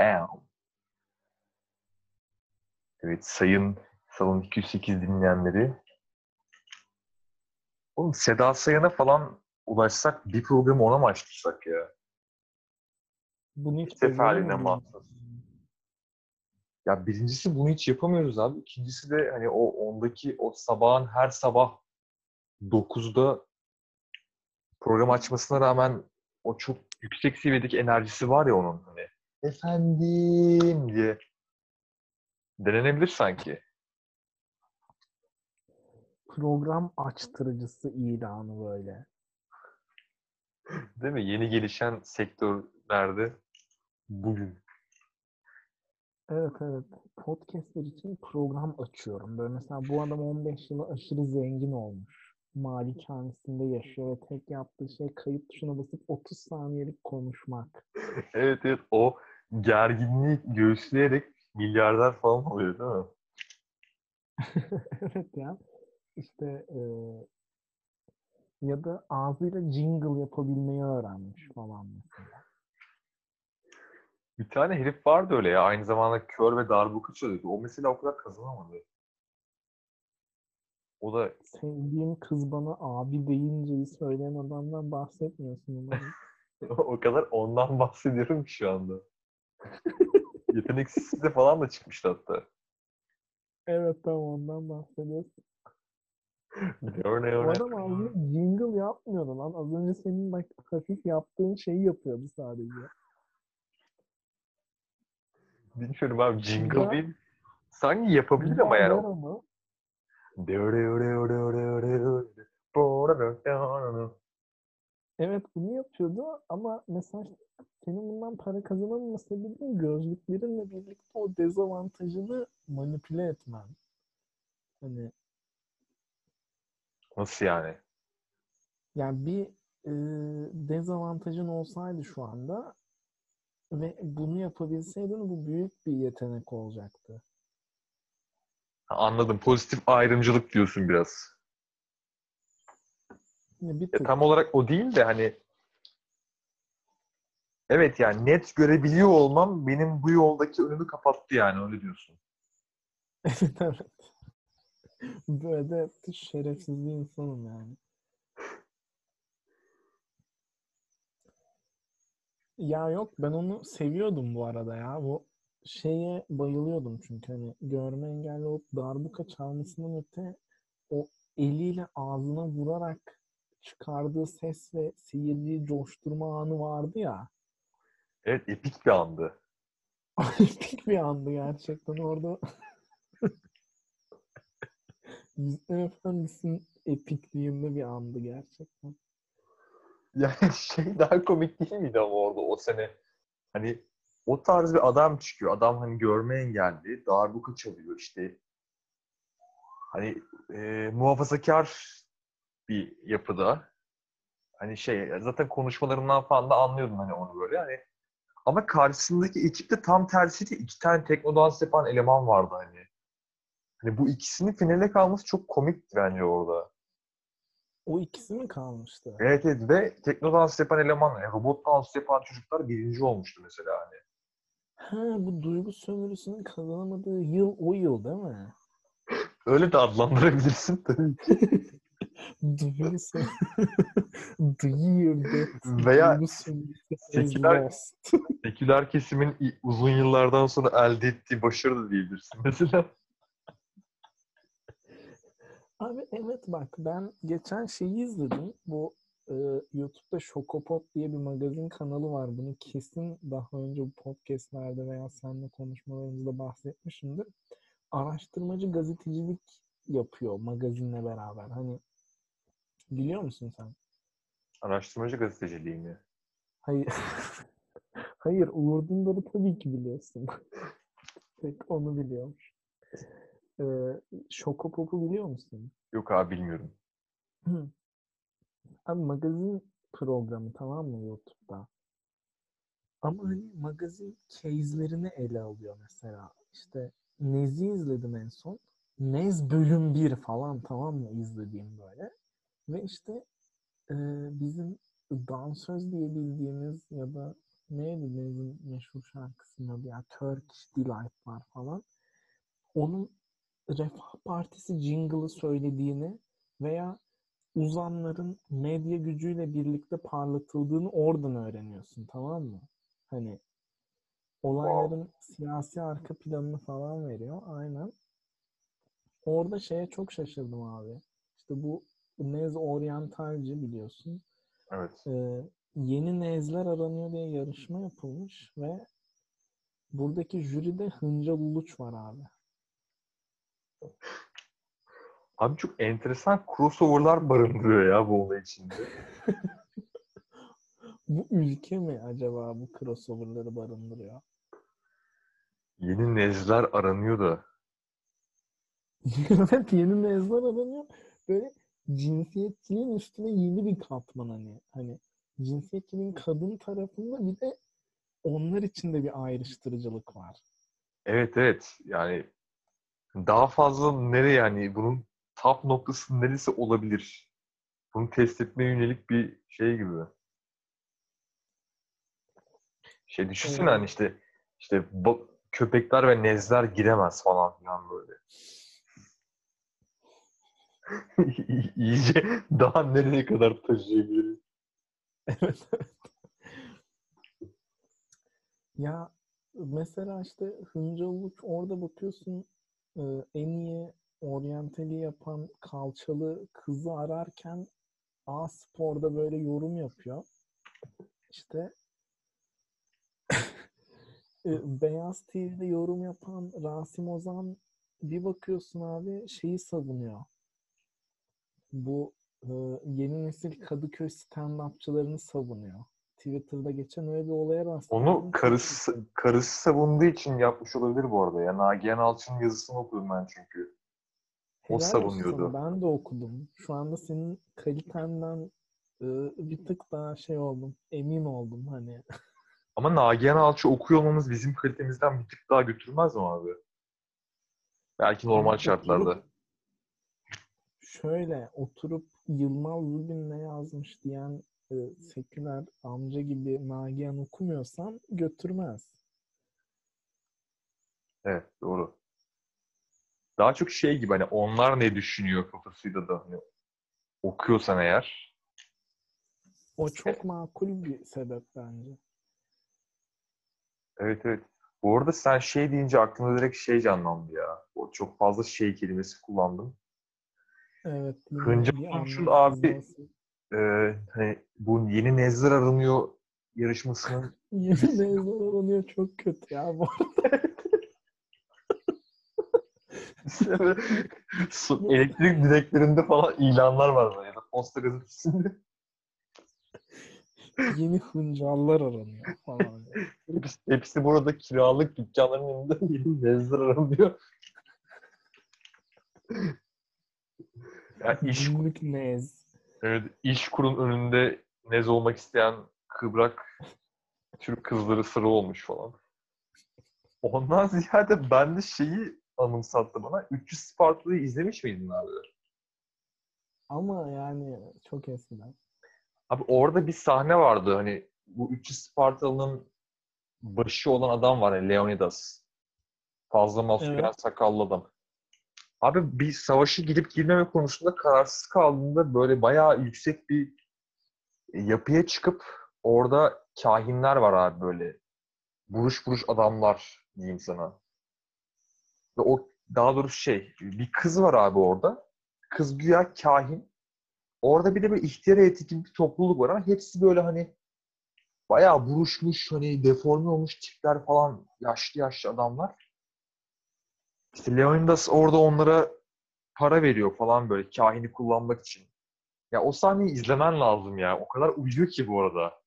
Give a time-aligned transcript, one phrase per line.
[0.00, 0.44] Bam.
[3.02, 3.76] Evet sayın
[4.08, 5.74] Salon 208 dinleyenleri.
[7.96, 11.92] Oğlum Seda Sayan'a falan ulaşsak bir programı ona mı açtırsak ya?
[13.56, 15.02] Bunu hiç seferliğine mahsus.
[16.86, 18.60] Ya birincisi bunu hiç yapamıyoruz abi.
[18.60, 21.78] İkincisi de hani o ondaki o sabahın her sabah
[22.62, 23.46] 9'da
[24.80, 26.04] program açmasına rağmen
[26.44, 29.09] o çok yüksek seviyedeki enerjisi var ya onun hani.
[29.42, 31.18] Efendim diye
[32.58, 33.60] denenebilir sanki.
[36.28, 39.06] Program açtırıcısı ilanı böyle.
[40.96, 41.24] Değil mi?
[41.24, 43.32] Yeni gelişen sektörlerde
[44.08, 44.58] bugün.
[46.30, 46.84] Evet evet.
[47.16, 49.38] Podcastler için program açıyorum.
[49.38, 52.34] Böyle mesela bu adam 15 yılı aşırı zengin olmuş.
[52.54, 57.86] Malikanesinde yaşıyor ve tek yaptığı şey kayıt tuşuna basıp 30 saniyelik konuşmak.
[58.34, 59.16] Evet evet o
[59.60, 63.06] gerginliği göğüsleyerek milyarder falan oluyor değil mi?
[65.00, 65.58] evet ya.
[66.16, 66.80] İşte e,
[68.62, 72.42] ya da ağzıyla jingle yapabilmeyi öğrenmiş falan mesela.
[74.38, 75.62] Bir tane herif vardı öyle ya.
[75.62, 77.48] Aynı zamanda kör ve darbuka çalıyordu.
[77.48, 78.76] O mesela o kadar kazanamadı.
[81.00, 86.12] O da Sevdiğim kız bana abi deyinceyi söyleyen adamdan bahsetmiyorsun umarım.
[86.78, 88.94] o kadar ondan bahsediyorum ki şu anda.
[90.52, 92.44] Yeteneksizde falan da çıkmıştı hatta.
[93.66, 95.44] Evet tamam ondan bahsediyorsun.
[96.82, 97.36] Ne ne ne.
[97.36, 99.52] adam ağzıyla jingle yapmıyordu lan.
[99.54, 102.80] Az önce senin bak hafif yaptığın şeyi yapıyordu sadece.
[105.76, 107.14] Bilmiyorum abi jingle Ya- değil.
[107.70, 108.92] Sanki yapabilir ama yani.
[109.06, 109.40] ama
[115.18, 117.24] Evet bunu yapıyordu ama mesela
[117.84, 123.66] senin bundan para kazanamama sebebin gözlüklerinle birlikte o dezavantajını manipüle etmen.
[124.80, 125.10] Hani
[127.16, 127.76] Nasıl yani?
[128.94, 129.46] yani bir
[129.86, 129.92] e,
[130.68, 132.74] dezavantajın olsaydı şu anda
[133.72, 137.22] ve bunu yapabilseydin bu büyük bir yetenek olacaktı.
[138.86, 139.38] Ha, Anladım.
[139.38, 141.36] Pozitif ayrımcılık diyorsun biraz.
[143.60, 144.06] Yani bir Ya tık.
[144.06, 145.38] tam olarak o değil de hani
[147.70, 152.16] evet yani net görebiliyor olmam benim bu yoldaki önümü kapattı yani öyle diyorsun.
[153.24, 154.12] Evet evet.
[155.28, 157.76] Böyle şerefsiz bir insanım yani.
[162.58, 165.02] Ya yok ben onu seviyordum bu arada ya.
[165.02, 165.24] Bu
[165.64, 170.36] şeye bayılıyordum çünkü hani görme engelli olup darbuka çalmasından öte
[170.90, 171.06] o
[171.36, 173.20] eliyle ağzına vurarak
[173.60, 177.28] çıkardığı ses ve seyirciyi coşturma anı vardı ya.
[178.24, 179.40] Evet epik bir andı.
[180.40, 182.38] Epik bir andı gerçekten orada.
[185.36, 188.94] Yüzüklerin Efendisi'nin epikliğinde bir andı gerçekten.
[190.14, 192.90] Yani şey daha komik değil miydi ama orada o sene
[193.52, 193.84] hani
[194.26, 195.52] o tarz bir adam çıkıyor.
[195.56, 198.38] Adam hani görme engelli, darbuka çalıyor işte.
[199.92, 200.22] Hani
[200.54, 201.86] e, muhafazakar
[202.68, 203.70] bir yapıda.
[204.58, 207.89] Hani şey zaten konuşmalarından falan da anlıyordum hani onu böyle hani.
[208.46, 212.80] Ama karşısındaki ekipte tam tersi de iki tane teknodans yapan eleman vardı hani.
[213.82, 216.70] Hani bu ikisinin finale kalması çok komikti bence orada.
[217.86, 219.16] O ikisi mi kalmıştı?
[219.20, 224.00] Evet evet ve teknodans yapan eleman, yani robot dans yapan çocuklar birinci olmuştu mesela hani.
[224.76, 228.54] Ha bu duygu sömürüsünün kazanamadığı yıl o yıl değil mi?
[229.46, 231.60] Öyle de adlandırabilirsin tabii ki.
[232.42, 232.98] Year
[235.22, 236.20] that Veya
[237.12, 237.72] seküler-.
[238.44, 242.86] Seküler kesimin uzun yıllardan sonra elde ettiği başarı da diyebilirsin mesela.
[245.78, 248.52] Abi evet bak ben geçen şeyi izledim.
[248.66, 248.94] Bu
[249.28, 249.34] e,
[249.74, 252.38] YouTube'da Şokopop diye bir magazin kanalı var.
[252.38, 257.26] Bunu kesin daha önce bu podcastlerde veya seninle konuşmalarımızda bahsetmişimdir.
[257.90, 261.50] Araştırmacı gazetecilik yapıyor magazinle beraber.
[261.50, 261.78] Hani
[262.90, 263.74] biliyor musun sen?
[264.60, 266.00] Araştırmacı gazeteciliği mi?
[266.60, 266.86] Hayır.
[268.18, 270.26] Hayır, Uğur Dündar'ı tabii ki biliyorsun.
[271.40, 272.52] Tek onu biliyormuş.
[273.60, 274.00] Ee,
[274.30, 275.70] Şokopop'u biliyor musun?
[275.92, 276.70] Yok abi bilmiyorum.
[278.86, 279.62] Abi magazin
[279.92, 281.66] programı tamam mı YouTube'da?
[283.02, 286.32] Ama hani magazin case'lerini ele alıyor mesela.
[286.52, 286.90] İşte
[287.20, 288.58] Nez'i izledim en son.
[288.98, 292.10] Nez bölüm 1 falan tamam mı izlediğim böyle.
[292.72, 293.12] Ve işte
[293.90, 293.94] e,
[294.40, 294.78] bizim
[295.12, 297.34] dansöz diye bildiğimiz ya da
[297.70, 301.82] neydi Nez'in meşhur şarkısının adı ya Turkish Delight var falan.
[302.74, 303.10] Onun
[303.70, 306.18] Refah Partisi jingle'ı söylediğini
[306.60, 306.98] veya
[307.54, 312.60] uzanların medya gücüyle birlikte parlatıldığını oradan öğreniyorsun tamam mı?
[313.10, 313.38] Hani
[314.42, 317.42] olayların siyasi arka planını falan veriyor.
[317.46, 317.92] Aynen.
[319.24, 321.00] Orada şeye çok şaşırdım abi.
[321.36, 321.84] İşte bu
[322.20, 324.22] Nez Orientalci biliyorsun.
[324.70, 325.06] Evet.
[325.06, 325.44] Ee,
[325.76, 328.86] yeni nezler aranıyor diye yarışma yapılmış ve
[329.92, 332.22] buradaki jüride Hıncal Uluç var abi.
[335.38, 338.74] Abi çok enteresan crossover'lar barındırıyor ya bu olay içinde.
[341.08, 344.20] Bu ülke mi acaba bu crossover'ları barındırıyor?
[345.78, 347.44] Yeni nezler aranıyor da.
[349.30, 350.84] evet yeni nezler aranıyor.
[351.28, 351.52] Böyle
[351.94, 354.60] cinsiyetçiliğin üstüne yeni bir katman hani.
[354.70, 354.98] Hani
[355.40, 357.56] cinsiyetçiliğin kadın tarafında bir de
[358.24, 360.36] onlar için de bir ayrıştırıcılık var.
[361.06, 362.26] Evet evet yani
[363.14, 365.04] daha fazla nereye yani bunun
[365.34, 367.30] tap noktası neresi olabilir?
[367.94, 370.04] Bunu test etmeye yönelik bir şey gibi.
[373.06, 373.78] Şey düşünsene Evet.
[373.78, 374.20] hani işte
[374.58, 374.84] işte
[375.52, 378.12] köpekler ve nezler giremez falan filan böyle.
[381.76, 384.38] İyice daha nereye kadar taşıyabiliriz?
[385.28, 385.68] Evet.
[388.78, 389.10] Ya
[389.54, 392.44] mesela işte Hıncal Uluç orada bakıyorsun
[392.96, 393.02] e,
[393.34, 397.66] en iyi oryantali yapan kalçalı kızı ararken
[398.26, 400.24] A Spor'da böyle yorum yapıyor.
[401.30, 401.74] İşte
[404.46, 407.56] e, Beyaz TV'de yorum yapan Rasim Ozan
[408.02, 410.20] bir bakıyorsun abi şeyi savunuyor.
[411.72, 412.12] Bu
[412.42, 412.52] e,
[412.84, 415.84] yeni nesil Kadıköy stand-upçılarını savunuyor.
[416.16, 418.06] Twitter'da geçen öyle bir olaya rastladım.
[418.06, 421.42] Onu karısı, karısı savunduğu için yapmış olabilir bu arada.
[421.42, 423.74] Ya Nagihan Alçı'nın yazısını okudum ben çünkü.
[424.68, 425.52] O Helal olsun savunuyordu.
[425.52, 425.64] sana.
[425.66, 426.48] Ben de okudum.
[426.54, 428.50] Şu anda senin kalitenden
[429.02, 429.06] e,
[429.38, 430.76] bir tık daha şey oldum.
[430.92, 432.02] Emin oldum hani.
[432.76, 436.50] Ama Nagihan Alçı okuyor olmamız bizim kalitemizden bir tık daha götürmez mi abi?
[437.98, 439.22] Belki normal şartlarda.
[440.90, 448.88] Şöyle oturup Yılmaz Zubin ne yazmış diyen e, seküler amca gibi Nagihan okumuyorsan götürmez.
[451.24, 451.96] Evet doğru.
[453.38, 456.40] Daha çok şey gibi hani onlar ne düşünüyor kafasıyla da hani
[457.22, 458.34] okuyorsan eğer.
[459.76, 461.90] O çok makul bir sebep bence.
[463.98, 464.44] Evet evet.
[464.82, 467.64] Bu arada sen şey deyince aklımda direkt şey canlandı ya.
[467.74, 469.79] O çok fazla şey kelimesi kullandım.
[470.84, 471.16] Evet.
[471.30, 472.82] Hıncal anlam abi-.
[473.52, 476.08] Ee, hani bu yeni nezler aranıyor
[476.56, 477.68] yarışmasının Yeni
[477.98, 479.88] mezun oluyor çok kötü ya bu.
[484.50, 488.56] Su- elektrik direklerinde falan ilanlar var böyle ya da posta gazetesinde.
[490.78, 492.84] Yeni hıncallar aranıyor falan.
[493.26, 497.20] Hepsi, hepsi burada kiralık dükkanların önünde yeni nezler aranıyor.
[501.00, 502.46] Ya iş, Günlük nez.
[502.82, 505.54] evet, iş kurun önünde nez olmak isteyen
[505.88, 506.60] kıbrak
[507.38, 508.92] Türk kızları sıra olmuş falan.
[510.22, 513.26] Ondan ziyade ben de şeyi anımsattı bana.
[513.30, 515.10] 300 Spartalı'yı izlemiş miydin abi?
[516.68, 517.58] Ama yani
[517.90, 518.54] çok eskiden.
[519.28, 522.68] Abi orada bir sahne vardı hani bu 300 Spartalı'nın
[523.42, 525.42] başı olan adam var yani Leonidas.
[526.28, 527.20] Fazla maskülen Evet.
[527.20, 527.90] sakallı adam.
[528.80, 533.52] Abi bir savaşı gidip girmeme konusunda kararsız kaldığında böyle bayağı yüksek bir
[534.54, 535.42] yapıya çıkıp
[535.82, 537.96] orada kahinler var abi böyle.
[538.68, 540.80] Buruş buruş adamlar diyeyim sana.
[542.18, 545.06] Ve o daha doğrusu şey bir kız var abi orada.
[545.50, 546.70] Kız güya kahin.
[547.42, 550.54] Orada bir de bir ihtiyar heyeti bir topluluk var ama hepsi böyle hani
[551.50, 555.89] bayağı buruşmuş hani deforme olmuş tipler falan yaşlı yaşlı adamlar.
[557.34, 558.90] İşte Leonidas orada onlara
[559.58, 561.88] para veriyor falan böyle kahini kullanmak için.
[562.52, 564.18] Ya o sahneyi izlemen lazım ya.
[564.18, 565.60] O kadar uyuyor ki bu arada.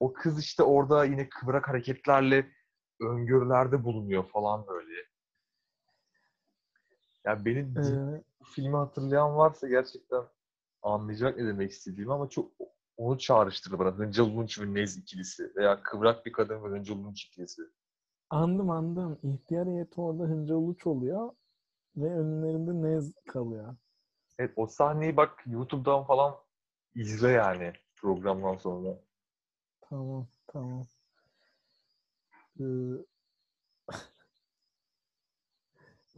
[0.00, 2.50] O kız işte orada yine kıvrak hareketlerle
[3.00, 4.92] öngörülerde bulunuyor falan böyle.
[7.24, 10.22] Ya beni Ee, filmi hatırlayan varsa gerçekten
[10.82, 12.52] anlayacak ne demek istediğimi ama çok
[12.96, 13.90] onu çağrıştırdı bana.
[13.90, 17.62] Hıncal Uluç ve Nez ikilisi veya kıvrak bir kadın ve Hıncal Uluç ikilisi.
[18.32, 19.18] Andım andım.
[19.22, 21.30] İhtiyar heyeti orada Hıncal Uluç oluyor
[21.96, 23.76] ve önlerinde nez kalıyor.
[24.38, 26.34] Evet o sahneyi bak YouTube'dan falan
[26.94, 28.98] izle yani programdan sonra.
[29.80, 30.86] Tamam tamam.
[32.60, 32.64] Ee,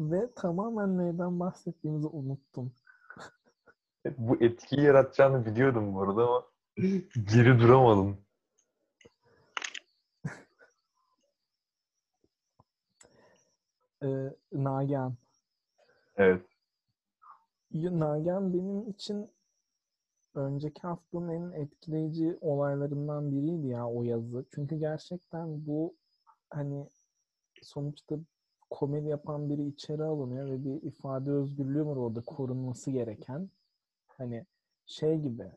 [0.00, 2.72] ve tamamen neyden bahsettiğimizi unuttum.
[4.18, 6.44] Bu etkiyi yaratacağını biliyordum bu arada ama
[7.34, 8.23] geri duramadım.
[14.04, 15.14] Ee, Nagihan.
[16.16, 16.42] Evet.
[17.72, 19.30] Nagihan benim için
[20.34, 24.44] önceki haftanın en etkileyici olaylarından biriydi ya o yazı.
[24.54, 25.94] Çünkü gerçekten bu
[26.50, 26.88] hani
[27.62, 28.16] sonuçta
[28.70, 33.50] komedi yapan biri içeri alınıyor ve bir ifade özgürlüğü var orada korunması gereken.
[34.06, 34.46] Hani
[34.86, 35.52] şey gibi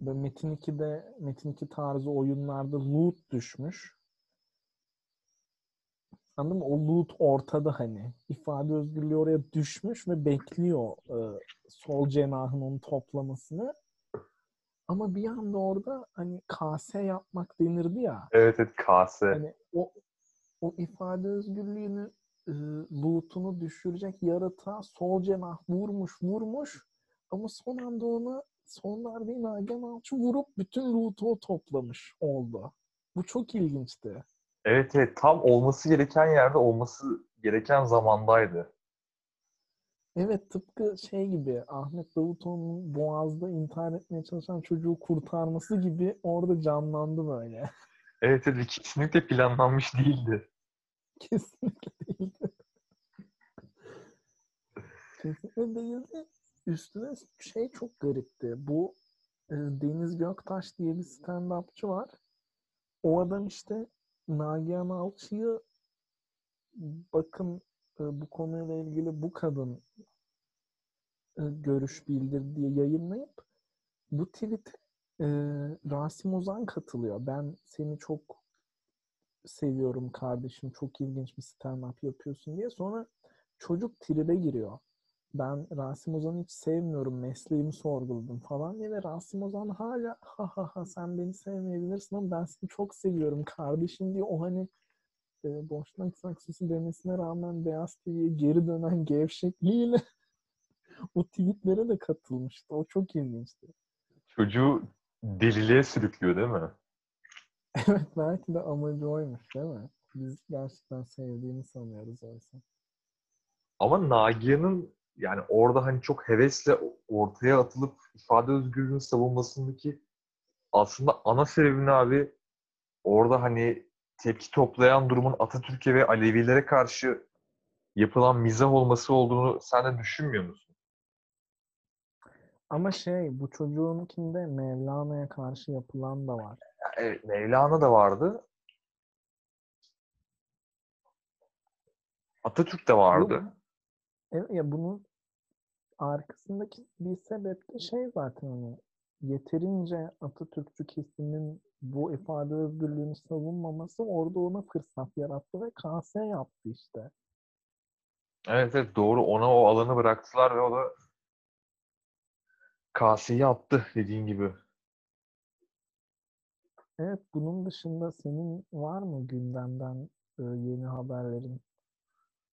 [0.00, 3.95] böyle Metin 2'de Metin 2 tarzı oyunlarda loot düşmüş.
[6.36, 6.64] Anladın mı?
[6.64, 8.12] O loot ortada hani.
[8.28, 13.74] ifade özgürlüğü oraya düşmüş ve bekliyor e, sol cenahın onu toplamasını.
[14.88, 18.28] Ama bir anda orada hani kase yapmak denirdi ya.
[18.32, 19.26] Evet evet kase.
[19.26, 19.92] Hani o
[20.60, 22.12] o ifade özgürlüğünü
[22.48, 22.52] e,
[23.02, 26.86] loot'unu düşürecek yaratığa sol cenah vurmuş vurmuş
[27.30, 32.72] ama son anda ona son darbeyi Nagihan Alçı vurup bütün loot'u toplamış oldu.
[33.16, 34.24] Bu çok ilginçti.
[34.66, 38.72] Evet evet tam olması gereken yerde olması gereken zamandaydı.
[40.16, 47.28] Evet tıpkı şey gibi Ahmet Davutoğlu'nun Boğaz'da intihar etmeye çalışan çocuğu kurtarması gibi orada canlandı
[47.28, 47.70] böyle.
[48.22, 50.48] Evet evet kesinlikle planlanmış değildi.
[51.20, 52.50] Kesinlikle değildi.
[55.22, 56.26] Kesinlikle değildi.
[56.66, 57.08] Üstüne
[57.38, 58.54] şey çok garipti.
[58.56, 58.94] Bu
[59.50, 62.10] e, Deniz Göktaş diye bir stand-upçı var.
[63.02, 63.86] O adam işte
[64.28, 65.60] Nagihan Alçı'yı
[67.12, 67.60] bakın
[68.00, 69.82] e, bu konuyla ilgili bu kadın
[71.38, 73.44] e, görüş bildir diye yayınlayıp
[74.10, 74.72] bu tweet'e
[75.20, 75.26] e,
[75.90, 77.26] Rasim Ozan katılıyor.
[77.26, 78.42] Ben seni çok
[79.46, 80.70] seviyorum kardeşim.
[80.70, 82.70] Çok ilginç bir stand-up yapıyorsun diye.
[82.70, 83.06] Sonra
[83.58, 84.78] çocuk tribe giriyor.
[85.34, 87.18] Ben Rasim Ozan'ı hiç sevmiyorum.
[87.18, 92.30] Mesleğimi sorguladım falan diye ve Rasim Ozan hala ha ha ha sen beni sevmeyebilirsin ama
[92.30, 94.68] ben seni çok seviyorum kardeşim diye o hani
[95.44, 99.96] e, boşnak saksısı demesine rağmen Beyaz TV'ye geri dönen gevşekliğiyle
[101.14, 102.74] o tweetlere de katılmıştı.
[102.74, 103.66] O çok ilginçti.
[104.28, 104.82] Çocuğu
[105.22, 106.70] deliliğe sürüklüyor değil mi?
[107.88, 109.90] Evet belki de amacı oymuş değil mi?
[110.14, 112.58] Biz gerçekten sevdiğini sanıyoruz oysa.
[113.78, 120.02] Ama Nagihan'ın yani orada hani çok hevesle ortaya atılıp ifade özgürlüğünün savunmasındaki
[120.72, 122.34] aslında ana sebebini abi
[123.04, 123.86] orada hani
[124.22, 127.26] tepki toplayan durumun Atatürk'e ve Alevilere karşı
[127.96, 130.76] yapılan mizah olması olduğunu sen de düşünmüyor musun?
[132.70, 136.58] Ama şey bu çocuğunkinde Mevlana'ya karşı yapılan da var.
[136.96, 138.46] Evet, Mevlana da vardı.
[142.44, 143.34] Atatürk de vardı.
[143.34, 143.42] Yok.
[144.50, 145.06] Ya bunun
[145.98, 148.76] arkasındaki bir sebep de şey zaten hani
[149.20, 157.10] yeterince Atatürkçü kesimin bu ifade özgürlüğünü savunmaması orada ona fırsat yarattı ve kase yaptı işte.
[158.48, 159.24] Evet evet doğru.
[159.24, 160.94] Ona o alanı bıraktılar ve o da
[162.92, 164.52] kaseyi attı dediğin gibi.
[166.98, 171.60] Evet bunun dışında senin var mı gündemden e, yeni haberlerin?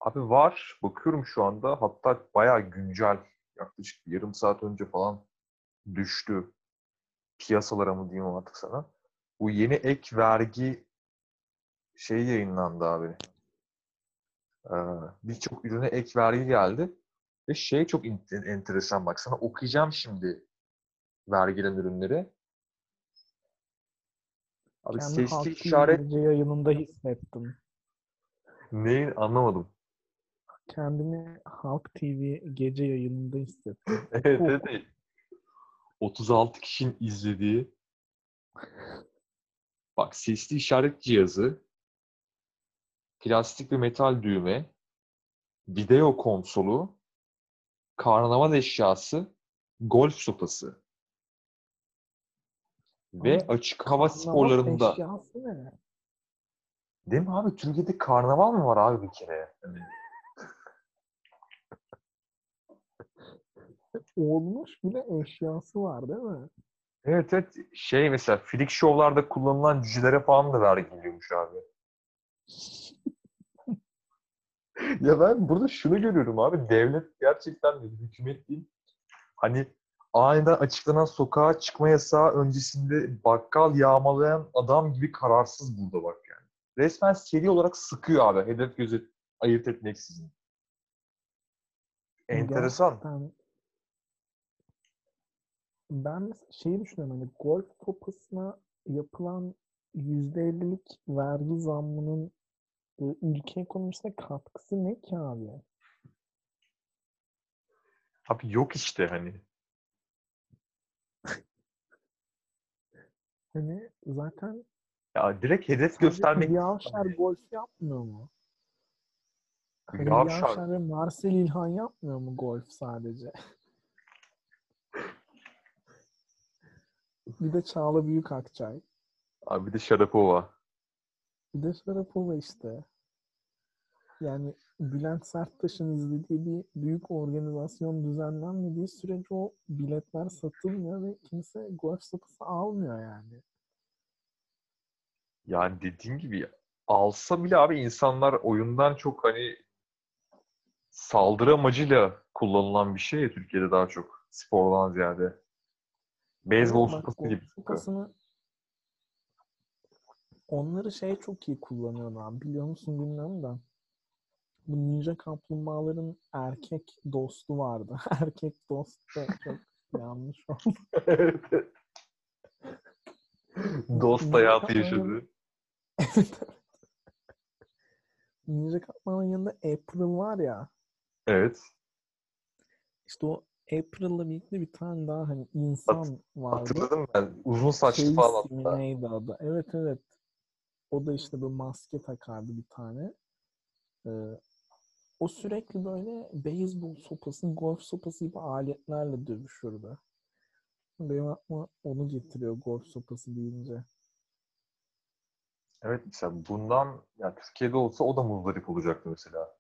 [0.03, 0.79] Abi var.
[0.83, 1.81] Bakıyorum şu anda.
[1.81, 3.17] Hatta bayağı güncel.
[3.60, 5.25] Yaklaşık yarım saat önce falan
[5.95, 6.51] düştü.
[7.38, 8.86] Piyasalara mı diyeyim artık sana.
[9.39, 10.86] Bu yeni ek vergi
[11.95, 13.15] şey yayınlandı abi.
[14.65, 14.75] Ee,
[15.24, 16.93] Birçok ürüne ek vergi geldi.
[17.50, 20.45] Ve şey çok enteresan bak sana okuyacağım şimdi
[21.27, 22.29] vergilen ürünleri.
[24.83, 27.57] Abi Kendi sesli işaret yayınında hissettim.
[28.72, 29.73] neyin anlamadım.
[30.67, 34.08] Kendimi Halk TV gece yayınında hissettim.
[34.12, 34.62] Evet, evet.
[34.70, 34.86] evet.
[36.00, 37.74] 36 kişinin izlediği
[39.98, 41.62] bak sesli işaret cihazı
[43.20, 44.65] plastik ve metal düğme
[45.67, 46.96] video konsolu
[47.96, 49.34] karnaval eşyası
[49.79, 50.82] golf sopası
[53.13, 55.72] ve Ama açık hava sporlarında eşyası ne?
[57.08, 59.79] değil mi abi Türkiye'de karnaval mı var abi bir kere Hani
[64.16, 66.50] Olmuş bile eşyası var değil mi?
[67.06, 71.58] evet evet şey mesela freak show'larda kullanılan cücelere falan da vergi geliyormuş abi.
[75.02, 76.70] Ya ben burada şunu görüyorum abi.
[76.70, 78.70] Devlet gerçekten de hükümet değil.
[79.36, 79.68] Hani
[80.14, 86.48] aniden açıklanan sokağa çıkma yasağı öncesinde bakkal yağmalayan adam gibi kararsız burada bak yani.
[86.78, 88.52] Resmen seri olarak sıkıyor abi.
[88.52, 90.32] Hedef gözü ayırt etmeksizin.
[92.30, 92.90] Enteresan.
[92.90, 93.32] Gerçekten
[95.94, 99.56] ben mesela şeyi düşünüyorum hani golf topasına yapılan
[99.96, 102.32] %50'lik vergi zammının
[103.02, 105.50] e, ülke ekonomisine katkısı ne ki abi?
[108.30, 109.34] Abi yok işte hani.
[113.54, 114.66] Hani zaten
[115.16, 118.30] Ya direkt hedef göstermek Hülya Avşar golf yapmıyor mu?
[119.86, 123.32] Hani Hülya Hülya Avşar- Avşar ve Marcel İlhan yapmıyor mu golf sadece?
[127.44, 128.82] Bir de Çağla Büyükakçay.
[129.46, 130.50] Abi bir de Sharapova.
[131.56, 132.84] Bir de Sharapova işte.
[134.22, 142.04] Yani Bülent Serttaş'ın izlediği bir büyük organizasyon düzenlenmediği sürece o biletler satılmıyor ve kimse golf
[142.04, 143.42] sopası almıyor yani.
[145.46, 146.50] Yani dediğin gibi
[146.88, 149.56] alsa bile abi insanlar oyundan çok hani
[150.90, 155.43] saldırı amacıyla kullanılan bir şey ya Türkiye'de daha çok spordan ziyade.
[156.46, 157.48] Beyzbol sopası gibi.
[157.56, 158.14] sopasını
[160.48, 162.42] onları şey çok iyi kullanıyorlar.
[162.42, 163.60] Biliyor musun bilmiyorum da.
[164.68, 167.98] Bu ninja kaplumbağaların erkek dostu vardı.
[168.22, 169.02] erkek dostu
[169.44, 169.56] çok
[170.00, 170.78] yanlış oldu.
[174.02, 175.28] Dost hayatı yaşadı.
[176.00, 176.40] Evet.
[178.48, 180.70] Ninja kaplumbağanın yanında April var ya.
[181.28, 181.60] Evet.
[183.08, 186.58] İşte o April'la birlikte bir tane daha hani insan vardı.
[186.58, 187.34] Hatırladım ben.
[187.46, 188.77] Uzun saçlı Casey falan hatta.
[188.77, 189.38] neydi adı?
[189.39, 190.00] Evet evet.
[190.91, 193.13] O da işte böyle maske takardı bir tane.
[194.05, 194.39] Ee,
[195.20, 199.98] o sürekli böyle beyzbol sopası, golf sopası gibi aletlerle dövüşürdü.
[201.00, 203.84] Benim aklıma onu getiriyor golf sopası deyince.
[205.82, 209.58] Evet mesela bundan ya Türkiye'de olsa o da muzdarip olacaktı mesela.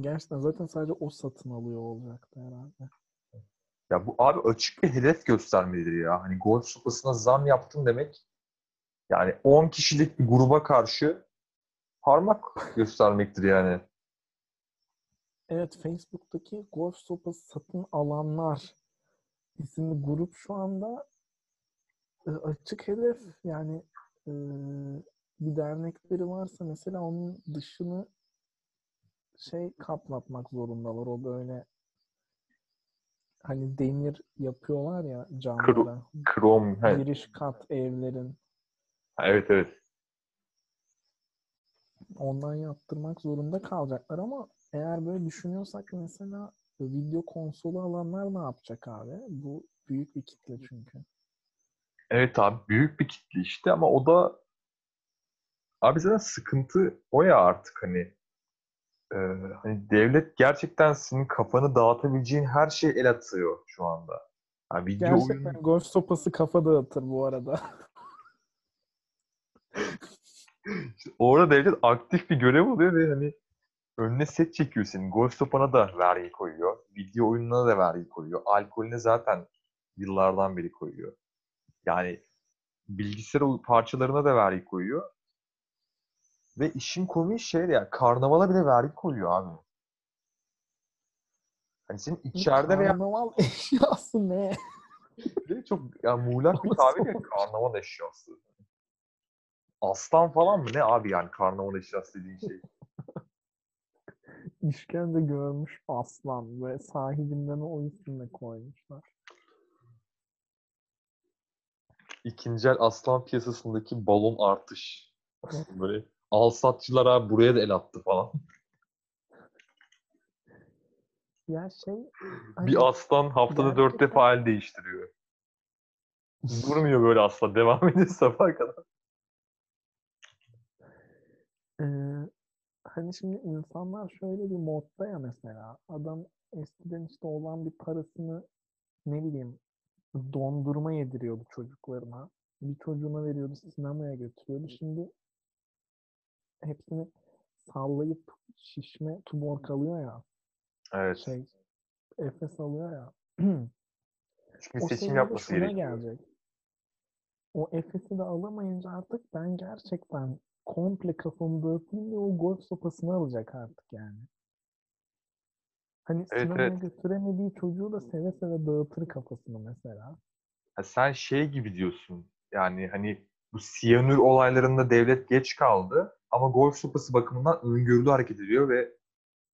[0.00, 2.90] Gerçekten zaten sadece o satın alıyor olacaktı herhalde.
[3.90, 6.22] Ya bu abi açık bir hedef göstermedir ya.
[6.22, 8.26] Hani golf sopasına zam yaptım demek
[9.10, 11.24] yani 10 kişilik bir gruba karşı
[12.02, 13.80] parmak göstermektir yani.
[15.48, 18.74] Evet Facebook'taki golf sopası satın alanlar
[19.58, 21.06] isimli grup şu anda
[22.26, 23.82] e, açık hedef yani
[24.26, 24.32] e,
[25.40, 28.06] bir dernekleri varsa mesela onun dışını
[29.38, 31.06] şey kaplatmak zorundalar.
[31.06, 31.64] O böyle
[33.42, 36.02] hani demir yapıyorlar ya camlara.
[36.24, 36.82] Krom.
[36.82, 36.94] he.
[36.96, 38.34] Giriş kat evlerin.
[39.20, 39.74] Evet evet.
[42.16, 49.20] Ondan yaptırmak zorunda kalacaklar ama eğer böyle düşünüyorsak mesela video konsolu alanlar ne yapacak abi?
[49.28, 51.04] Bu büyük bir kitle çünkü.
[52.10, 54.40] Evet abi büyük bir kitle işte ama o da
[55.80, 58.14] abi zaten sıkıntı o ya artık hani
[59.14, 59.18] Ee,
[59.62, 64.28] hani devlet gerçekten senin kafanı dağıtabileceğin her şeye el atıyor şu anda.
[64.68, 67.60] Ha, video Gerçekten oyunu golf sopası kafa dağıtır bu arada.
[70.96, 73.34] İşte orada devlet aktif bir görev alıyor ve hani
[73.98, 75.10] önüne set çekiyor senin.
[75.10, 76.76] Golf topana da vergi koyuyor.
[76.96, 78.42] Video oyununa da vergi koyuyor.
[78.46, 79.46] Alkolüne zaten
[79.96, 81.12] yıllardan beri koyuyor.
[81.86, 82.24] Yani
[82.88, 85.13] bilgisayar parçalarına da vergi koyuyor.
[86.58, 89.58] Ve işin komiği şey ya karnavala bile vergi koyuyor abi.
[91.88, 94.52] Hani senin içeride veya Karnaval eşyası ne?
[95.50, 98.32] Ve çok ya muğlak bir tabir ya karnaval eşyası.
[99.80, 102.60] Aslan falan mı ne abi yani karnaval eşyası dediğin şey.
[104.62, 109.14] İşkence görmüş aslan ve sahibinden o isimle koymuşlar.
[112.24, 115.12] İkinci el aslan piyasasındaki balon artış.
[115.70, 118.32] Böyle al satçılar abi buraya da el attı falan.
[121.48, 122.10] Ya şey
[122.56, 125.08] hani Bir aslan haftada dört defa el değiştiriyor.
[126.68, 127.54] Durmuyor böyle aslan.
[127.54, 128.84] Devam ediyor sabaha kadar.
[131.80, 131.84] Ee,
[132.84, 138.46] hani şimdi insanlar şöyle bir modda ya mesela adam eskiden işte olan bir parasını
[139.06, 139.58] ne bileyim
[140.32, 142.30] dondurma yediriyordu çocuklarına.
[142.62, 144.68] Bir çocuğuna veriyordu sinemaya götürüyordu.
[144.68, 145.10] Şimdi
[146.64, 147.10] hepsini
[147.72, 150.22] sallayıp şişme tumor kalıyor ya
[150.92, 151.18] Evet.
[151.18, 151.46] şey
[152.18, 153.12] Efes alıyor ya.
[154.60, 155.98] Çünkü o seçim yapması gerekiyor.
[155.98, 156.28] gelecek.
[157.54, 163.54] O Efes'i de alamayınca artık ben gerçekten komple kafamı dağıtayım ve o golf sopasını alacak
[163.54, 164.18] artık yani.
[166.04, 166.80] Hani Evet, sinemaya evet.
[166.80, 170.18] götüremediği çocuğu da seve seve dağıtır kafasını mesela.
[170.74, 172.30] Ha, sen şey gibi diyorsun.
[172.52, 178.68] Yani hani bu siyanür olaylarında devlet geç kaldı ama golf sopası bakımından öngörülü hareket ediyor
[178.68, 178.96] ve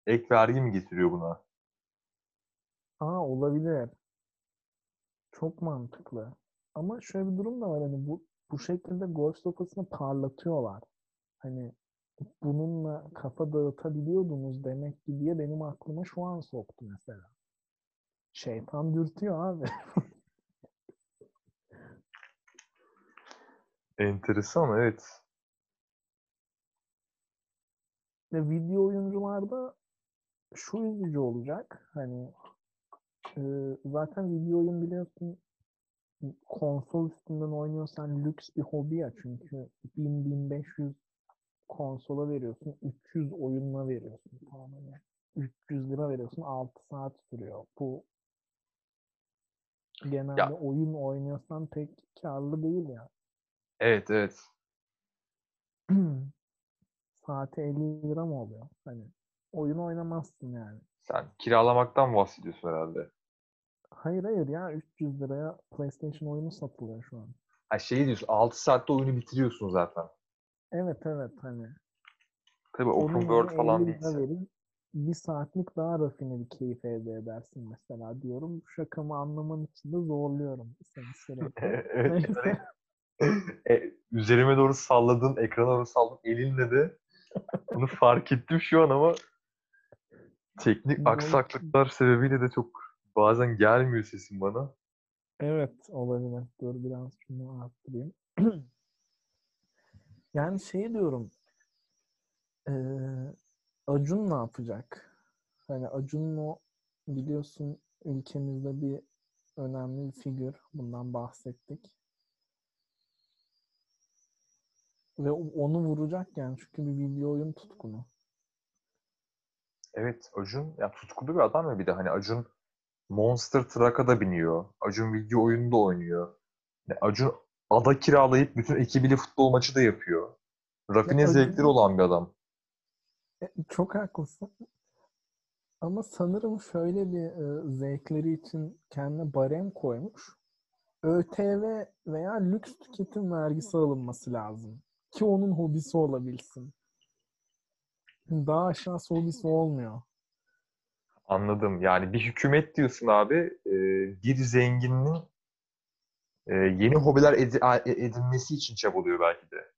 [0.06, 1.42] ek vergi mi getiriyor buna?
[3.00, 3.90] Aa olabilir.
[5.32, 6.32] Çok mantıklı.
[6.74, 10.82] Ama şöyle bir durum da var hani bu bu şekilde golf sopasını parlatıyorlar.
[11.38, 11.72] Hani
[12.42, 17.30] bununla kafa dağıtabiliyordunuz demek ki diye benim aklıma şu an soktu mesela.
[18.32, 19.66] Şeytan dürtüyor abi.
[24.00, 25.20] Enteresan evet.
[28.32, 29.74] Ve video oyuncularda
[30.54, 31.90] şu üzücü olacak.
[31.94, 32.28] Hani
[33.36, 33.42] e,
[33.84, 35.38] zaten video oyun biliyorsun
[36.46, 40.92] konsol üstünden oynuyorsan lüks bir hobi ya çünkü 1000-1500
[41.68, 45.00] konsola veriyorsun 300 oyununa veriyorsun tamam hani
[45.36, 47.64] 300 lira veriyorsun 6 saat sürüyor.
[47.78, 48.04] Bu
[50.10, 50.52] genelde Ya.
[50.52, 51.90] oyun oynuyorsan pek
[52.22, 53.08] karlı değil ya.
[53.80, 54.40] Evet evet.
[57.26, 58.68] Saati 50 lira mı oluyor?
[58.84, 59.04] Hani
[59.52, 60.80] oyun oynamazsın yani.
[61.00, 63.10] Sen kiralamaktan bahsediyorsun herhalde.
[63.90, 67.28] Hayır hayır ya 300 liraya PlayStation oyunu satılıyor şu an.
[67.70, 70.04] Ha şey diyorsun 6 saatte oyunu bitiriyorsun zaten.
[70.72, 71.66] Evet evet hani
[72.72, 74.46] Tabii onun open yerine world falan 50 lira değilse.
[74.94, 78.62] bir saatlik daha rafine bir keyif elde edersin mesela diyorum.
[78.76, 81.66] Şakamı anlaman için de zorluyorum seni sürekli.
[81.94, 82.58] evet.
[83.70, 86.98] E, üzerime doğru salladın, ekrana doğru salladın elinle de
[87.74, 89.14] bunu fark ettim şu an ama
[90.58, 92.80] teknik aksaklıklar sebebiyle de çok
[93.16, 94.74] bazen gelmiyor sesim bana.
[95.40, 96.44] Evet olabilir.
[96.60, 98.12] Dur biraz şunu arttırayım.
[100.34, 101.30] yani şey diyorum.
[102.68, 103.34] eee
[103.86, 105.16] Acun ne yapacak?
[105.68, 106.58] Hani Acun'un o
[107.08, 109.00] biliyorsun ülkemizde bir
[109.56, 110.54] önemli bir figür.
[110.74, 111.92] Bundan bahsettik.
[115.24, 118.06] Ve onu vuracak yani çünkü bir video oyun tutkunu.
[119.94, 122.46] Evet Acun ya tutkulu bir adam ya bir de hani Acun
[123.08, 124.64] Monster Truck'a da biniyor.
[124.80, 126.34] Acun video oyunu da oynuyor.
[126.88, 127.32] Yani Acun
[127.70, 130.34] ada kiralayıp bütün ekibiyle futbol maçı da yapıyor.
[130.94, 132.34] Rafine Ya zevkleri olan bir adam.
[133.42, 134.50] E, Çok haklısın.
[135.80, 140.22] Ama sanırım şöyle bir e, zevkleri için kendine barem koymuş.
[141.02, 144.82] ÖTV veya lüks tüketim vergisi alınması lazım.
[145.10, 146.72] Ki onun hobisi olabilsin.
[148.30, 150.02] Daha aşağısı hobisi olmuyor.
[151.26, 151.82] Anladım.
[151.82, 153.72] Yani bir hükümet diyorsun abi, e,
[154.22, 155.22] bir zenginin
[156.46, 159.72] e, yeni hobiler e- edinmesi için çabalıyor belki de.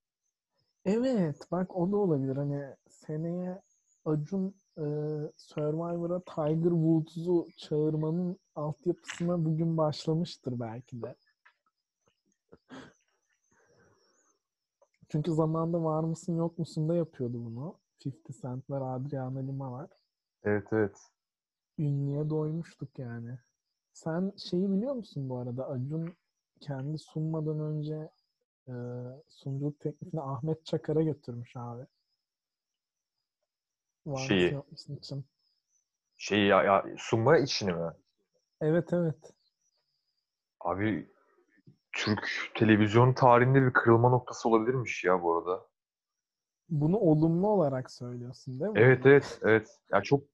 [0.85, 2.37] Evet, bak o da olabilir.
[2.37, 3.63] Hani seneye
[4.05, 4.85] Acun e,
[5.37, 11.15] Survivor'a Tiger Woods'u çağırmanın altyapısına bugün başlamıştır belki de.
[15.13, 17.79] Çünkü zamanında var mısın yok musun da yapıyordu bunu.
[18.07, 19.91] 50 Cent'ler, Adriana Lima'lar.
[20.45, 20.97] Evet evet.
[21.79, 23.39] Ünlüye doymuştuk yani.
[23.93, 25.69] Sen şeyi biliyor musun bu arada?
[25.69, 26.15] Acun
[26.61, 28.11] kendi sunmadan önce
[28.69, 28.73] e,
[29.29, 31.87] sunuculuk teklifini Ahmet Çakar'a götürmüş abi.
[34.07, 34.53] Var mısın Şeyi.
[34.53, 35.25] yok musun için.
[36.17, 37.93] Şey ya, ya sunma işini mi?
[38.61, 39.33] Evet evet.
[40.61, 41.12] Abi
[41.93, 45.67] Türk televizyon tarihinde bir kırılma noktası olabilirmiş ya bu arada.
[46.69, 48.81] Bunu olumlu olarak söylüyorsun değil mi?
[48.81, 49.81] Evet evet evet.
[49.93, 50.25] Ya çok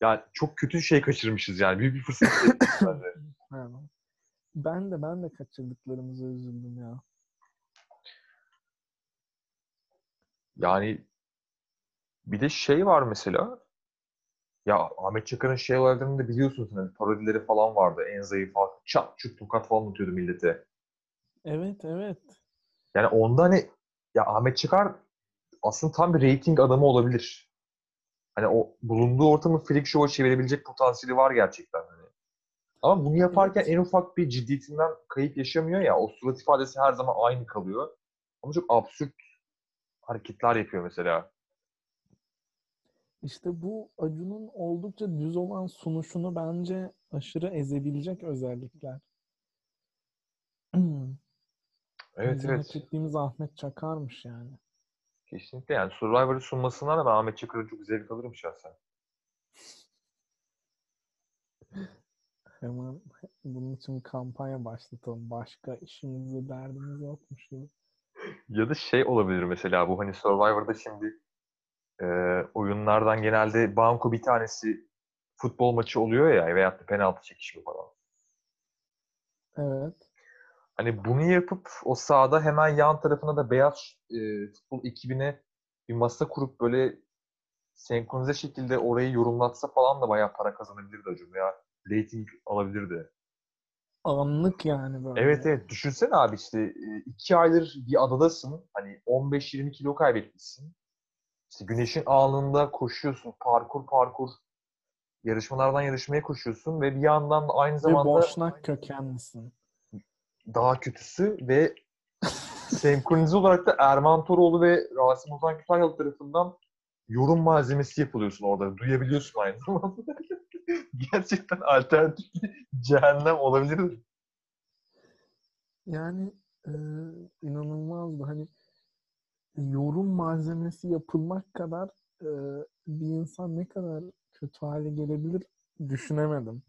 [0.00, 1.78] ya çok kötü şey kaçırmışız yani.
[1.78, 2.28] Büyük bir fırsat
[3.52, 3.80] bence.
[4.54, 7.00] Ben de ben de kaçırdıklarımıza üzüldüm ya.
[10.56, 11.04] Yani
[12.26, 13.58] bir de şey var mesela.
[14.66, 18.02] Ya Ahmet Çakar'ın şey olaylarını da biliyorsunuz hani parodileri falan vardı.
[18.02, 20.64] En zayıf halk çat çut tokat falan atıyordu millete.
[21.44, 22.18] Evet evet.
[22.94, 23.70] Yani onda hani
[24.14, 24.92] ya Ahmet Çakar
[25.62, 27.50] aslında tam bir rating adamı olabilir.
[28.34, 32.08] Hani o bulunduğu ortamı freak show'a çevirebilecek potansiyeli var gerçekten hani.
[32.82, 33.70] Ama bunu yaparken Evet.
[33.70, 35.98] en ufak bir ciddiyetinden kayıp yaşamıyor ya.
[35.98, 37.96] O surat ifadesi her zaman aynı kalıyor.
[38.42, 39.14] Ama çok absürt
[40.02, 41.30] hareketler yapıyor mesela.
[43.22, 49.00] İşte bu Acun'un oldukça düz olan sunuşunu bence aşırı ezebilecek özellikler.
[52.16, 52.64] Evet Bizim evet.
[52.64, 54.50] hak ettiğimiz Ahmet Çakar'mış yani.
[55.26, 58.72] Kesinlikle yani Survivor'ı sunmasından da ben Ahmet Çakar'ın çok zevk alırım şahsen.
[62.60, 63.00] Hemen
[63.44, 65.30] bunun için kampanya başlatalım.
[65.30, 67.68] Başka işimiz derdimiz yokmuş gibi.
[68.48, 71.20] Ya da şey olabilir mesela bu hani Survivor'da şimdi
[72.00, 72.06] e,
[72.54, 74.88] oyunlardan genelde banko bir tanesi
[75.36, 77.86] futbol maçı oluyor ya veyahut da penaltı çekişme falan.
[79.56, 80.10] Evet.
[80.76, 84.18] Hani bunu yapıp o sahada hemen yan tarafına da beyaz e,
[84.52, 85.42] futbol ekibine
[85.88, 86.98] bir masa kurup böyle
[87.74, 91.54] senkronize şekilde orayı yorumlatsa falan da bayağı para kazanabilirdi acaba ya.
[91.90, 93.10] Rating alabilirdi.
[94.04, 95.20] Anlık yani böyle.
[95.20, 95.68] Evet evet.
[95.68, 96.74] Düşünsene abi işte
[97.06, 98.64] iki aydır bir adadasın.
[98.74, 100.74] Hani 15-20 kilo kaybetmişsin.
[101.50, 103.34] İşte güneşin alnında koşuyorsun.
[103.40, 104.30] Parkur parkur.
[105.24, 109.52] Yarışmalardan yarışmaya koşuyorsun ve bir yandan aynı Ve zamanda boşnak kökenlisin.
[110.54, 111.74] daha kötüsü ve
[112.68, 116.58] senkronize olarak da Erman Toroğlu ve Rasim Ozan Kütahyalı tarafından
[117.08, 118.76] yorum malzemesi yapılıyorsun orada.
[118.78, 120.02] Duyabiliyorsun aynı zamanda.
[121.12, 122.26] Gerçekten alternatif
[122.80, 124.02] cehennem olabilir.
[125.86, 126.32] Yani
[126.66, 126.70] e,
[127.42, 128.22] inanılmazdı.
[128.24, 128.48] Hani
[129.60, 131.88] yorum malzemesi yapılmak kadar
[132.22, 132.28] e,
[132.86, 135.42] bir insan ne kadar kötü hale gelebilir
[135.88, 136.62] düşünemedim.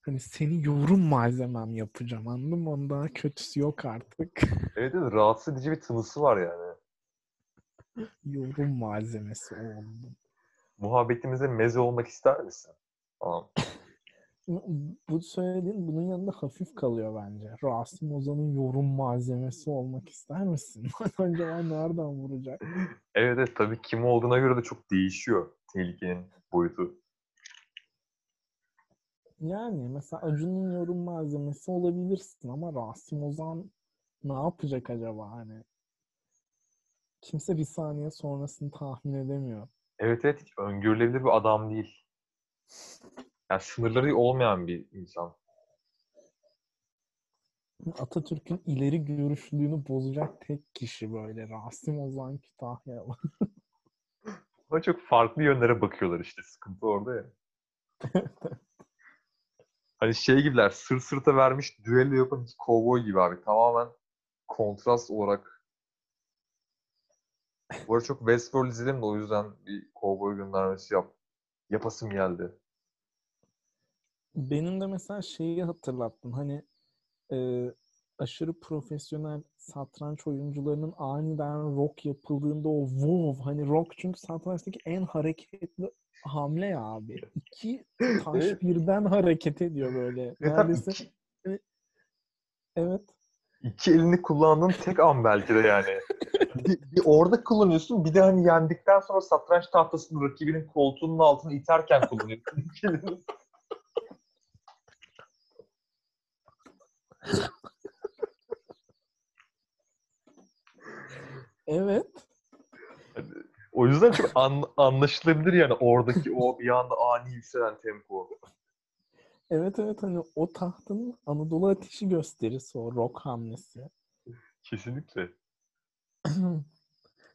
[0.00, 2.70] Hani seni yorum malzemem yapacağım anladın mı?
[2.70, 4.40] Ondan kötüsü yok artık.
[4.76, 6.74] Evet evet rahatsız edici bir tınısı var yani.
[8.24, 10.16] yorum malzemesi oldum.
[10.78, 12.72] Muhabbetimize meze olmak ister misin?
[13.20, 13.48] Tamam.
[15.08, 17.56] Bu söylediğin bunun yanında hafif kalıyor bence.
[17.64, 20.86] Rasim Ozan'ın yorum malzemesi olmak ister misin?
[21.18, 22.62] Acaba nereden vuracak?
[23.14, 26.94] Evet evet tabii kim olduğuna göre de çok değişiyor tehlikenin boyutu.
[29.40, 33.70] Yani mesela Acun'un yorum malzemesi olabilirsin ama Rasim Ozan
[34.24, 35.62] ne yapacak acaba hani?
[37.20, 39.68] Kimse bir saniye sonrasını tahmin edemiyor.
[39.98, 42.04] Evet evet hiç öngörülebilir bir adam değil.
[43.50, 45.36] Yani sınırları olmayan bir insan.
[47.98, 53.16] Atatürk'ün ileri görüşlülüğünü bozacak tek kişi böyle Rasim Ozan Kütahyalı.
[54.70, 56.42] Ama çok farklı yönlere bakıyorlar işte.
[56.42, 57.24] Sıkıntı orada ya.
[59.98, 63.44] hani şey gibiler sır sırta vermiş düello yapan iki kovboy gibi abi.
[63.44, 63.88] Tamamen
[64.48, 65.62] kontrast olarak.
[67.88, 71.14] Bu arada çok Westworld izledim de o yüzden bir kovboy göndermesi yap.
[71.70, 72.52] Yapasım geldi.
[74.34, 76.32] Benim de mesela şeyi hatırlattın.
[76.32, 76.62] Hani
[77.32, 77.68] e,
[78.18, 85.90] aşırı profesyonel satranç oyuncularının aniden rock yapıldığında o wow hani rock çünkü satrançtaki en hareketli
[86.24, 87.20] hamle ya abi.
[87.34, 87.84] İki
[88.24, 88.62] taş Evet.
[88.62, 90.34] birden hareket ediyor böyle.
[90.40, 91.12] Neredeyse iki,
[92.76, 93.02] evet.
[93.62, 95.98] iki elini kullandığın tek an belki de yani.
[96.54, 102.08] bir, bir orada kullanıyorsun bir de hani yendikten sonra satranç tahtasını rakibinin koltuğunun altına iterken
[102.08, 102.60] kullanıyorsun.
[102.74, 103.18] İki elini.
[111.66, 112.06] Evet.
[113.72, 118.28] O yüzden çok an- anlaşılabilir yani oradaki o bir anda ani yükselen tempo.
[119.50, 123.90] Evet evet hani o tahtın Anadolu ateşi gösterisi o rock hamlesi.
[124.62, 125.28] Kesinlikle.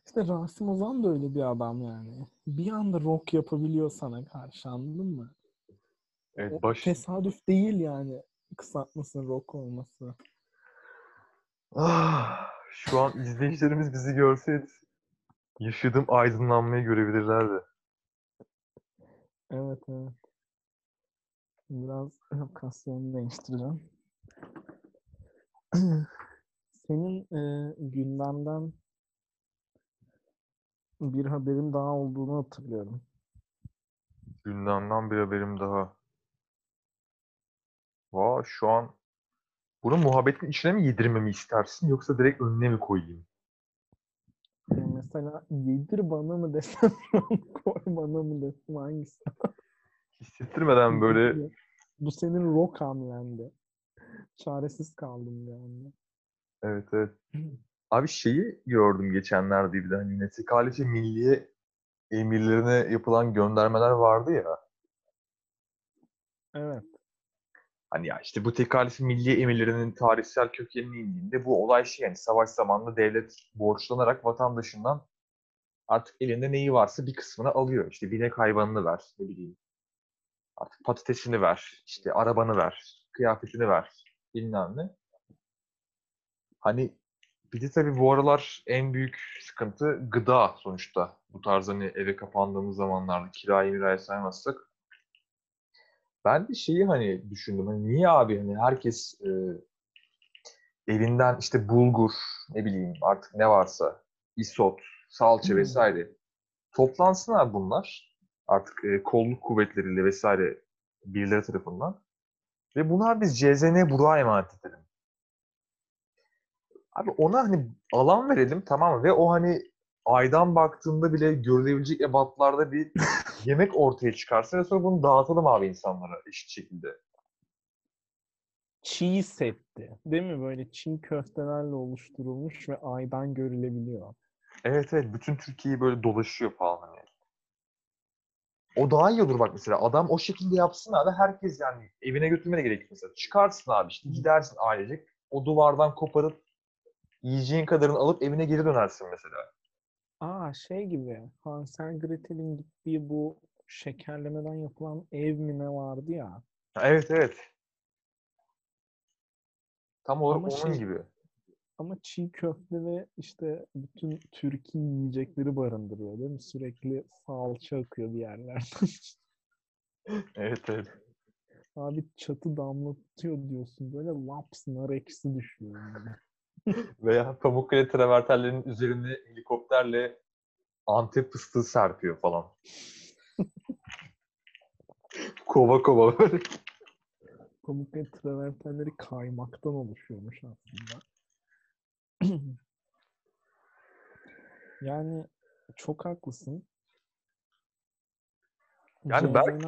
[0.06, 2.28] İşte Rasim Ozan da öyle bir adam yani.
[2.48, 5.34] Bir anda rock yapabiliyor sana karşı anladın mı?
[6.36, 6.84] Evet, O baş...
[6.84, 8.22] tesadüf değil yani
[8.58, 10.16] kısaltmasının rock olması.
[11.76, 14.68] Ah, şu an izleyicilerimiz bizi görseydi
[15.60, 17.64] yaşadığım aydınlanmayı görebilirlerdi.
[19.52, 20.14] Evet evet.
[21.70, 23.84] Biraz lokasyonu değiştireceğim.
[26.88, 28.74] Senin e, gündemden
[31.02, 33.02] bir haberin daha olduğunu hatırlıyorum.
[34.44, 35.97] Gündemden bir haberim daha.
[38.14, 38.90] Vaa şu an
[39.84, 43.26] bunu muhabbetin içine mi yedirmemi istersin yoksa direkt önüne mi koyayım?
[44.72, 46.92] E, mesela yedir bana mı desem
[47.54, 49.24] koy bana mı desem hangisi?
[50.22, 51.50] Hissettirmeden böyle
[52.00, 53.52] Bu senin rock hamlendi.
[54.38, 55.92] Çaresiz kaldım anda.
[56.64, 57.12] evet evet.
[57.92, 61.50] Abi şeyi gördüm geçenlerde bir de hani Netikalice Milliye
[62.12, 64.60] emirlerine yapılan göndermeler vardı ya.
[66.54, 66.97] Evet.
[67.90, 72.50] Hani ya işte bu tekalifi milliye emirlerinin tarihsel kökenini indiğinde bu olay şey yani savaş
[72.50, 75.08] zamanında devlet borçlanarak vatandaşından
[75.88, 77.92] artık elinde neyi varsa bir kısmını alıyor.
[77.92, 79.58] İşte binek hayvanını ver, ne bileyim.
[80.58, 83.90] Artık patatesini ver, işte arabanı ver, kıyafetini ver,
[84.34, 84.90] bilmem ne.
[86.60, 86.98] Hani
[87.54, 91.18] bir de tabii bu aralar en büyük sıkıntı gıda sonuçta.
[91.30, 94.67] Bu tarz hani eve kapandığımız zamanlarda kirayı mirayı saymazsak
[96.26, 97.68] ben de şeyi hani düşündüm.
[97.68, 99.30] Hani niye abi hani herkes e,
[100.88, 102.12] evinden işte bulgur,
[102.50, 104.04] ne bileyim artık ne varsa,
[104.36, 105.58] isot, salça Hmm.
[105.58, 106.10] vesaire
[106.76, 108.18] toplansın abi bunlar.
[108.48, 110.62] Artık e, kolluk kuvvetleriyle vesaire
[111.06, 112.02] birileri tarafından.
[112.76, 114.80] Ve bunlar biz CZN Burak'a emanet edelim.
[116.94, 119.04] Abi ona hani alan verelim tamam mı?
[119.04, 119.62] Ve o hani
[120.06, 122.92] aydan baktığında bile görülebilecek ebatlarda bir
[123.46, 126.88] yemek ortaya çıkarsın ve sonra bunu dağıtalım abi insanlara eşit şekilde.
[128.82, 130.00] Çiğ setti.
[130.06, 130.42] Değil mi?
[130.42, 134.14] Böyle çiğ köftelerle oluşturulmuş ve aydan görülebiliyor.
[134.64, 137.00] Evet evet bütün Türkiye'yi böyle dolaşıyor falan hani.
[138.76, 139.82] O daha iyi olur bak mesela.
[139.82, 141.12] Adam o şekilde yapsın abi.
[141.18, 143.16] Herkes yani evine götürmene gerek yok mesela.
[143.16, 145.08] Çıkarsın abi işte gidersin ailecek.
[145.30, 146.44] O duvardan koparıp
[147.22, 149.36] yiyeceğin kadarını alıp evine geri dönersin mesela.
[150.20, 156.44] Aa şey gibi Hansel Gretel'in gittiği bu şekerlemeden yapılan ev mi ne vardı ya.
[156.82, 157.38] Evet evet.
[160.04, 161.00] Tam olarak Ama onun şey- gibi.
[161.78, 166.42] Ama çiğ köfte ve işte bütün Türkiye yiyecekleri barındırıyor değil mi?
[166.42, 168.62] Sürekli salça akıyor bir yerlerden.
[170.36, 170.88] Evet evet.
[171.76, 173.94] Abi çatı damlatıyor diyorsun.
[173.94, 175.76] Böyle laps nar ekşisi düşüyor.
[175.76, 176.16] önüne.
[177.04, 180.20] Veya Pamukkale travertenlerinin üzerine helikopterle
[180.88, 182.46] Antep fıstığı serpiyor falan.
[185.46, 186.40] kova kova böyle.
[187.64, 191.02] Pamukkale travertenleri kaymaktan oluşuyormuş aslında.
[194.82, 195.26] yani
[195.76, 196.64] çok haklısın.
[199.06, 199.66] Yani belki-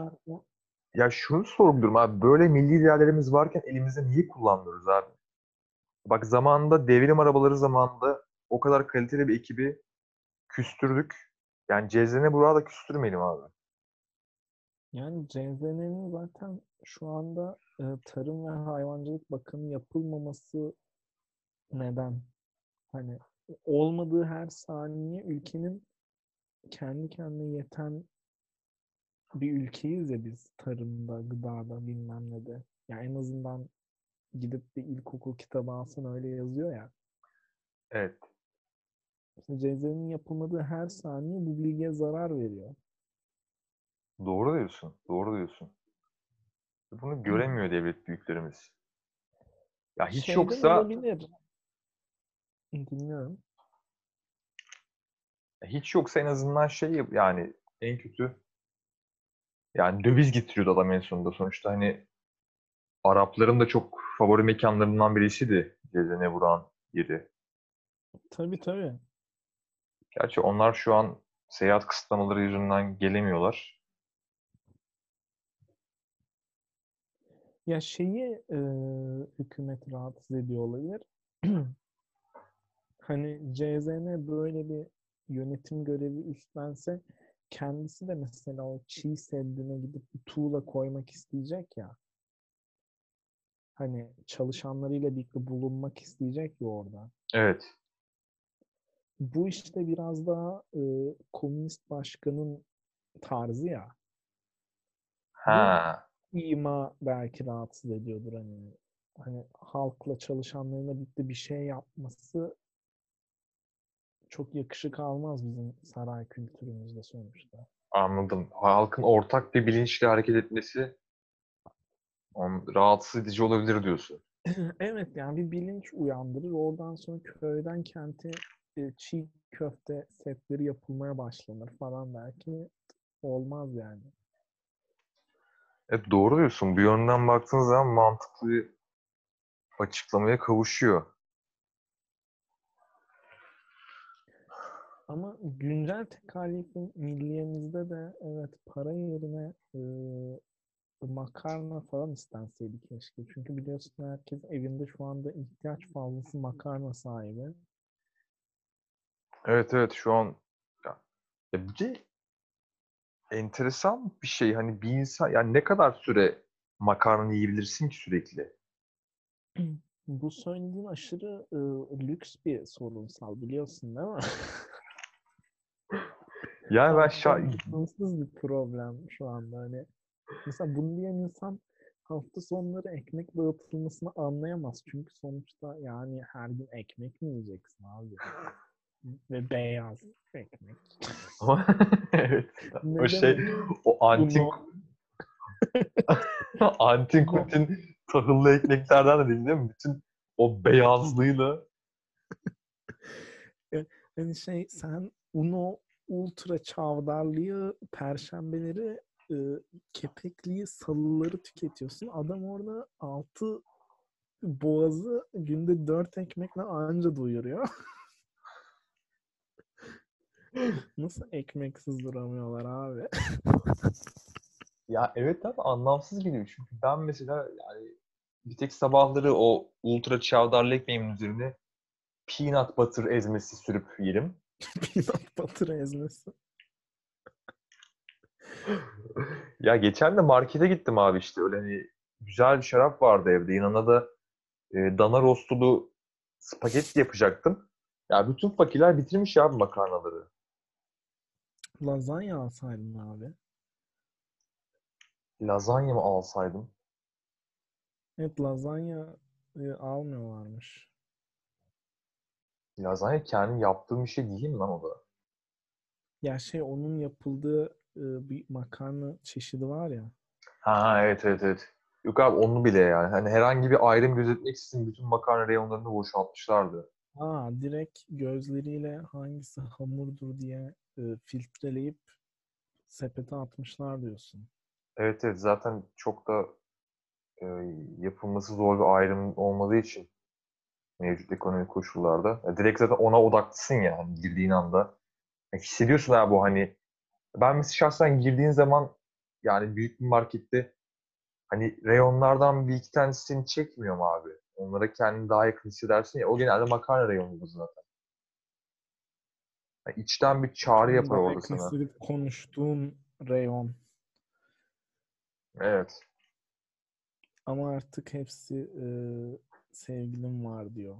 [0.95, 2.21] Ya şunu sorguluyorum abi.
[2.21, 5.09] Böyle milli değerlerimiz varken elimizde niye kullanmıyoruz abi?
[6.09, 9.81] Bak zamanında devrim arabaları zamanında o kadar kaliteli bir ekibi
[10.49, 11.15] küstürdük.
[11.69, 13.51] Yani CZN Burak'ı da küstürmeyelim abi.
[14.93, 20.73] Yani CZN'nin zaten şu anda e, Tarım ve Hayvancılık Bakanı yapılmaması
[21.73, 22.21] neden?
[22.91, 23.19] Hani
[23.65, 25.87] olmadığı her saniye ülkenin
[26.71, 28.03] kendi kendine yeten
[29.35, 32.63] bir ülkeyiz ya biz tarımda, gıdada, bilmem ne de.
[32.87, 33.69] Yani en azından
[34.33, 36.91] gidip bir ilkokul kitabı alsan öyle yazıyor ya.
[37.91, 38.17] Evet.
[39.37, 42.75] İşte CZN'nin yapılmadığı her saniye bu bilgiye zarar veriyor.
[44.25, 44.95] Doğru diyorsun.
[45.07, 45.69] Doğru diyorsun.
[46.91, 48.71] Bunu göremiyor devlet büyüklerimiz.
[49.99, 51.27] Ya hiç Şeyden yoksa olabilir.
[52.73, 53.37] Dinliyorum.
[55.65, 58.35] hiç yoksa en azından şey yani en kötü
[59.75, 61.31] yani döviz getiriyordu adam en sonunda.
[61.31, 62.07] Sonuçta hani
[63.03, 67.27] Arapların da çok favori mekanlarından birisiydi Cezene vuran yeri.
[68.31, 68.93] Tabii tabii.
[70.11, 71.17] Gerçi onlar şu an
[71.49, 73.79] seyahat kısıtlamaları yüzünden gelemiyorlar.
[77.67, 78.57] Ya şeyi e,
[79.39, 81.01] hükümet rahatsız ediyor olabilir.
[83.01, 84.87] Hani CZN böyle bir
[85.29, 87.01] yönetim görevi üstlense
[87.49, 91.95] kendisi de mesela o çiğ seddine gidip bir tuğla koymak isteyecek ya.
[93.79, 97.09] Hani çalışanlarıyla birlikte bulunmak isteyecek ya orada.
[97.33, 97.75] Evet.
[99.19, 100.81] Bu işte biraz daha e,
[101.33, 102.65] komünist başkanın
[103.21, 103.95] tarzı ya.
[105.31, 106.07] Ha.
[106.33, 108.73] ima belki rahatsız ediyordur hani.
[109.17, 112.55] Hani halkla çalışanlarına birlikte bir şey yapması
[114.29, 117.67] çok yakışık almaz bizim saray kültürümüzde sonuçta.
[117.91, 118.47] Anladım.
[118.51, 120.95] Halkın ortak bir bilinçle hareket etmesi
[122.33, 124.19] on, rahatsız edici olabilir diyorsun.
[124.79, 126.51] Evet yani bir bilinç uyandırır.
[126.51, 128.31] Oradan sonra köyden kente
[128.77, 132.69] e, çiğ köfte setleri yapılmaya başlanır falan belki
[133.21, 134.01] olmaz yani.
[135.89, 136.77] Evet doğru diyorsun.
[136.77, 138.69] Bir yönden baktığın zaman mantıklı bir
[139.79, 141.05] açıklamaya kavuşuyor.
[145.07, 149.79] Ama güncel tekalifin milliyemizde de evet para yerine e,
[151.07, 153.21] makarna falan istenseydi keşke.
[153.33, 157.53] Çünkü biliyorsun herkes evinde şu anda ihtiyaç fazlası makarna sahibi.
[159.45, 160.35] Evet evet şu an
[160.85, 160.97] ya,
[161.53, 162.03] ya bir de
[163.31, 164.53] enteresan bir şey.
[164.53, 166.41] Hani bir insan yani ne kadar süre
[166.79, 168.53] makarna yiyebilirsin ki sürekli?
[170.07, 171.57] Bu söylediğin aşırı e,
[172.07, 174.21] lüks bir sorunsal biliyorsun değil mi?
[176.69, 179.85] Yani ben şa- bir problem şu anda hani.
[180.45, 181.59] Mesela bunu diyen insan
[182.03, 184.83] hafta sonları ekmek dağıtılmasını anlayamaz.
[184.91, 188.15] Çünkü sonuçta yani her gün ekmek mi yiyeceksin abi?
[189.31, 190.03] Ve beyaz
[190.33, 190.77] ekmek.
[192.13, 192.49] Evet.
[192.99, 193.39] O şey
[193.85, 194.05] o
[196.85, 197.43] antin Uno.
[197.43, 197.79] kutin
[198.11, 199.69] tahıllı ekmeklerden de değil, değil mi?
[199.69, 200.03] Bütün
[200.37, 201.63] o beyazlığıyla
[204.15, 205.77] Hani şey sen Uno
[206.07, 208.99] ultra çavdarlıyı, perşembeleri,
[209.31, 209.35] e,
[209.93, 212.09] kepekliyi, salıları tüketiyorsun.
[212.13, 213.61] Adam orada altı
[214.43, 217.69] boğazı günde dört ekmekle anca doyuruyor.
[220.97, 223.07] Nasıl ekmeksiz duramıyorlar abi?
[224.89, 226.53] Ya evet ama anlamsız geliyor.
[226.55, 227.95] Çünkü ben mesela yani
[228.45, 231.53] bir tek sabahları o ultra çavdarlı ekmeğimin üzerine
[232.27, 234.35] peanut butter ezmesi sürüp yerim.
[234.93, 236.31] Peanut butter ezmesi.
[239.59, 241.87] Ya geçen de markete gittim abi işte öyle hani
[242.21, 243.53] güzel bir şarap vardı evde.
[243.53, 244.07] Yanına da
[244.71, 245.91] e, dana rostulu
[246.39, 247.69] spagetti yapacaktım.
[248.09, 250.27] Ya bütün fakirler bitirmiş ya bu makarnaları.
[251.81, 253.33] Lazanya alsaydın abi.
[255.41, 256.71] Lazanya mı alsaydım?
[258.17, 259.15] Evet lazanya
[259.55, 260.89] e, almıyorlarmış.
[262.79, 264.95] Lazanya kendi yaptığım bir şey değil mi lan o da?
[266.21, 270.11] Ya şey onun yapıldığı bir makarna çeşidi var ya.
[270.61, 271.73] Ha evet evet evet.
[272.03, 273.07] Yok abi onu bile yani.
[273.11, 276.89] Hani herhangi bir ayrım gözetmeksizin bütün makarna reyonlarını boşaltmışlardı.
[277.15, 281.97] Aa direkt gözleriyle hangisi hamurdur diye e, filtreleyip
[282.87, 284.47] sepete atmışlar diyorsun.
[284.97, 286.45] Evet evet zaten çok da
[287.41, 287.45] e,
[287.99, 290.09] yapılması zor bir ayrım olmadığı için
[290.99, 292.41] mevcut ekonomik koşullarda.
[292.45, 294.95] Ya direkt zaten ona odaklısın ya hani girdiğin anda.
[295.53, 296.77] Ya hissediyorsun abi bu hani
[297.35, 298.95] ben mesela şahsen girdiğin zaman
[299.43, 300.73] yani büyük bir markette
[301.47, 304.29] hani reyonlardan bir iki tanesini çekmiyorum abi.
[304.55, 306.27] Onlara kendini daha yakın hissedersin ya.
[306.27, 307.83] O genelde makarna reyonudur zaten.
[309.87, 311.69] Yani içten bir çağrı yapar orada sana.
[311.99, 313.75] konuştuğun reyon.
[315.59, 315.99] Evet.
[317.45, 318.85] Ama artık hepsi e,
[319.71, 320.97] sevgilim var diyor.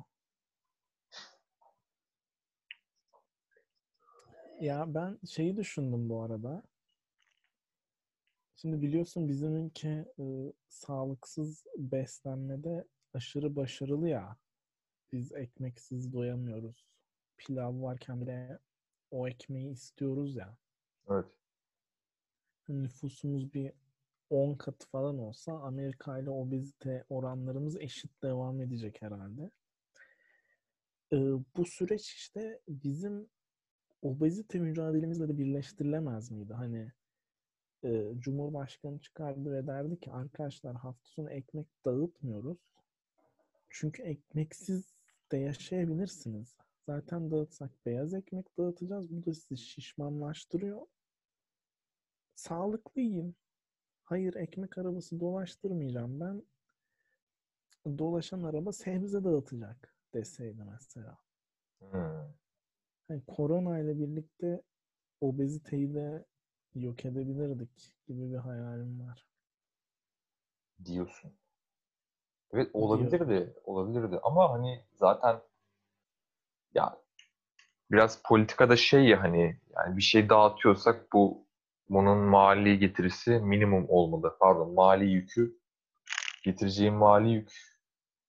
[4.59, 6.63] Ya ben şeyi düşündüm bu arada.
[8.55, 14.37] Şimdi biliyorsun bizim ülke e, sağlıksız beslenmede aşırı başarılı ya.
[15.11, 16.85] Biz ekmeksiz doyamıyoruz.
[17.37, 18.59] Pilav varken bile
[19.11, 20.57] o ekmeği istiyoruz ya.
[21.09, 21.25] Evet.
[22.67, 23.71] Nüfusumuz bir
[24.29, 29.51] 10 katı falan olsa Amerika ile obezite oranlarımız eşit devam edecek herhalde.
[31.13, 31.17] Ee,
[31.57, 33.29] bu süreç işte bizim
[34.01, 36.53] obezite mücadelemizle de birleştirilemez miydi?
[36.53, 36.91] Hani
[37.83, 42.57] e, Cumhurbaşkanı çıkardı ve derdi ki arkadaşlar hafta sonu ekmek dağıtmıyoruz.
[43.69, 44.93] Çünkü ekmeksiz
[45.31, 46.55] de yaşayabilirsiniz.
[46.85, 49.11] Zaten dağıtsak beyaz ekmek dağıtacağız.
[49.11, 50.81] Bu da sizi şişmanlaştırıyor.
[52.35, 53.35] Sağlıklı yiyin.
[54.03, 56.43] Hayır ekmek arabası dolaştırmayacağım ben.
[57.97, 61.17] Dolaşan araba sebze dağıtacak deseydi mesela.
[61.79, 62.33] Hmm.
[63.09, 64.61] Hani korona ile birlikte
[65.21, 66.25] obeziteyi de
[66.75, 69.25] yok edebilirdik gibi bir hayalim var.
[70.85, 71.31] diyorsun.
[72.53, 75.41] Evet olabilirdi, olabilirdi ama hani zaten
[76.73, 76.97] ya
[77.91, 81.45] biraz politikada şey ya hani yani bir şey dağıtıyorsak bu
[81.89, 84.37] bunun mali getirisi minimum olmalı.
[84.39, 85.59] Pardon, mali yükü
[86.43, 87.53] getireceği mali yük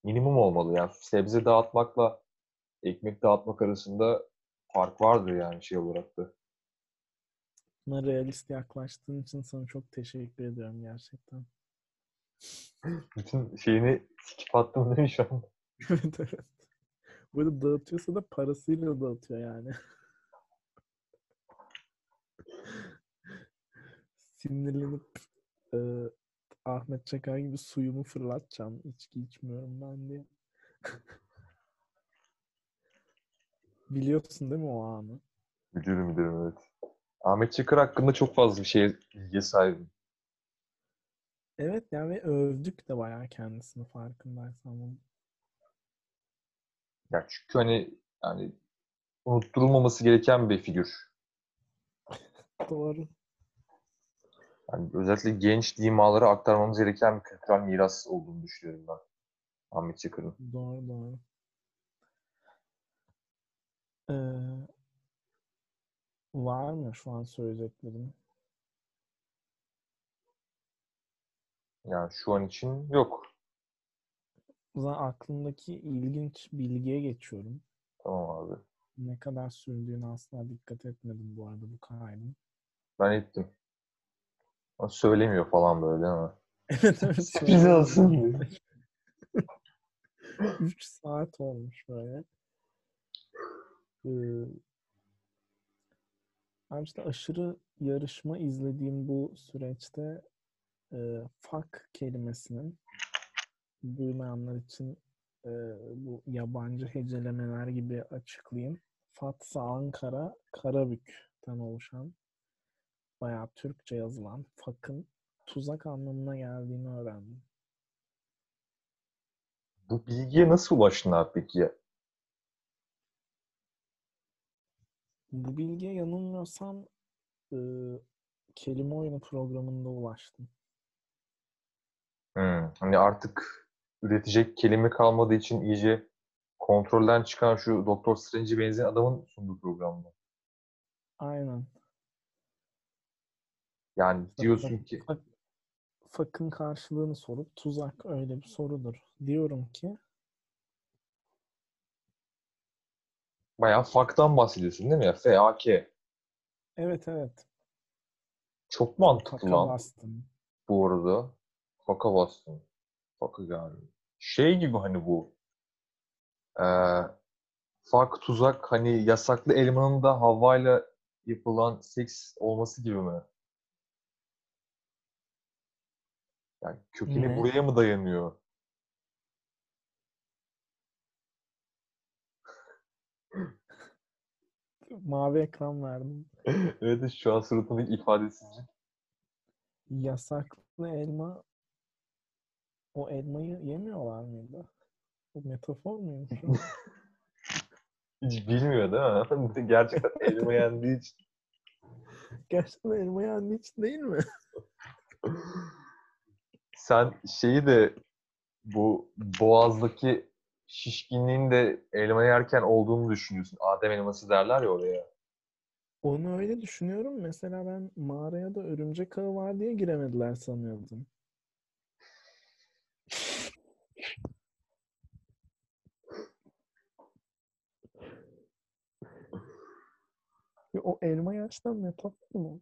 [0.04, 0.76] minimum olmalı.
[0.76, 2.20] Yani sebze dağıtmakla
[2.82, 4.29] ekmek dağıtmak arasında
[4.74, 6.32] fark vardır yani şey olarak da.
[7.86, 11.44] Buna realist yaklaştığın için sana çok teşekkür ediyorum gerçekten.
[13.16, 15.42] Bütün şeyini sikip attım değil mi şu an?
[15.90, 16.40] evet evet.
[17.34, 19.70] Böyle dağıtıyorsa da parasıyla dağıtıyor yani.
[24.36, 25.02] Sinirlenip
[25.74, 25.78] e,
[26.64, 28.82] Ahmet Çakar gibi suyumu fırlatacağım.
[28.84, 30.24] İçki içmiyorum ben diye.
[33.91, 35.20] Biliyorsun değil mi o anı?
[35.74, 36.70] Biliyorum biliyorum evet.
[37.20, 39.91] Ahmet Çakır hakkında çok fazla bir şey bilgiye sahibim.
[41.59, 44.99] Evet yani övdük de bayağı kendisini farkındaysan.
[47.11, 47.91] Ya çünkü hani
[48.24, 48.53] yani
[49.24, 50.88] unutturulmaması gereken bir figür.
[52.70, 53.09] Doğru.
[54.72, 58.99] Yani özellikle genç dimaları aktarmamız gereken bir kültürel miras olduğunu düşünüyorum ben.
[59.78, 60.34] Ahmet Çakır'ın.
[60.53, 61.18] Doğru doğru.
[64.11, 64.14] Ee,
[66.34, 68.12] var mı şu an söyleyeceklerim?
[71.84, 73.26] Yani şu an için yok.
[74.74, 77.61] O zaman aklımdaki ilginç bilgiye geçiyorum.
[77.98, 78.61] Tamam abi.
[78.98, 82.36] Ne kadar sürdüğüne asla dikkat etmedim bu arada bu kaydın.
[83.00, 83.46] Ben ettim.
[84.78, 86.34] Ama söylemiyor falan böyle ama.
[86.82, 87.24] Evet evet.
[87.24, 88.48] Sürpriz olsun diye.
[90.61, 92.24] 3 saat olmuş böyle.
[96.70, 100.22] Abi işte aşırı yarışma izlediğim bu süreçte
[100.92, 102.78] e, fuck kelimesinin
[103.96, 104.98] duymayanlar için
[105.44, 105.51] e,
[105.94, 108.78] bu yabancı hecelemeler gibi açıklayayım.
[109.12, 112.14] Fatsa Ankara Karabük'ten oluşan
[113.20, 115.07] bayağı Türkçe yazılan fuck'ın
[115.46, 117.42] tuzak anlamına geldiğini öğrendim.
[119.90, 121.72] Bu bilgiye nasıl ulaştın abi peki?
[125.32, 126.84] Bu bilgiye yanılmıyorsam
[127.52, 127.58] e,
[128.54, 130.48] kelime oyunu programında ulaştım.
[132.36, 133.66] Hmm, Hani artık
[134.02, 136.06] üretecek kelime kalmadığı için iyice
[136.58, 140.12] kontrolden çıkan şu Doktor Strange'e benzeyen adamın sunduğu programda.
[141.18, 141.66] Aynen.
[143.96, 145.02] Yani diyorsun ki
[146.10, 149.04] Fuck'ın karşılığını sorup tuzak öyle bir sorudur.
[149.26, 149.98] Diyorum ki
[153.61, 155.12] bayağı fuck'tan bahsediyorsun değil mi ya?
[155.12, 155.90] F-A-K.
[156.76, 157.46] evet evet.
[158.68, 160.28] Çok mantıklı Fuck'a lan bastım.
[160.68, 161.34] bu arada.
[161.86, 162.62] Fuck'a bastın.
[163.18, 163.88] Fuck'a geldi.
[164.18, 165.34] Şey gibi hani bu
[166.58, 167.04] eee
[167.84, 170.86] fuck tuzak hani yasaklı elmanın da Havva'yla
[171.26, 173.22] yapılan seks olması gibi mi?
[176.62, 177.36] Yani kökeni Ne?
[177.36, 178.32] buraya mı dayanıyor?
[184.91, 186.26] Mavi ekran verdim.
[186.80, 188.66] Evet şu an suratındaki ifadesizlik.
[189.91, 191.43] Yasaklı elma
[192.95, 194.68] o elmayı yemiyorlar mıydı?
[195.34, 196.30] Bu metafor muymuş?
[198.22, 199.66] Hiç bilmiyor değil mi?
[199.68, 201.16] Gerçekten elma yendiği için.
[202.51, 204.18] Gerçekten elma yendiği için değil mi?
[206.76, 207.95] Sen şeyi de
[208.64, 210.29] bu boğazdaki
[210.70, 213.58] şişkinliğin de elma yerken olduğunu düşünüyorsun.
[213.60, 215.06] Adem elması derler ya oraya.
[216.02, 217.20] Onu öyle düşünüyorum.
[217.20, 221.06] Mesela ben mağaraya da örümcek ağı var diye giremediler sanıyordum.
[230.82, 232.60] O elma gerçekten metafor mu?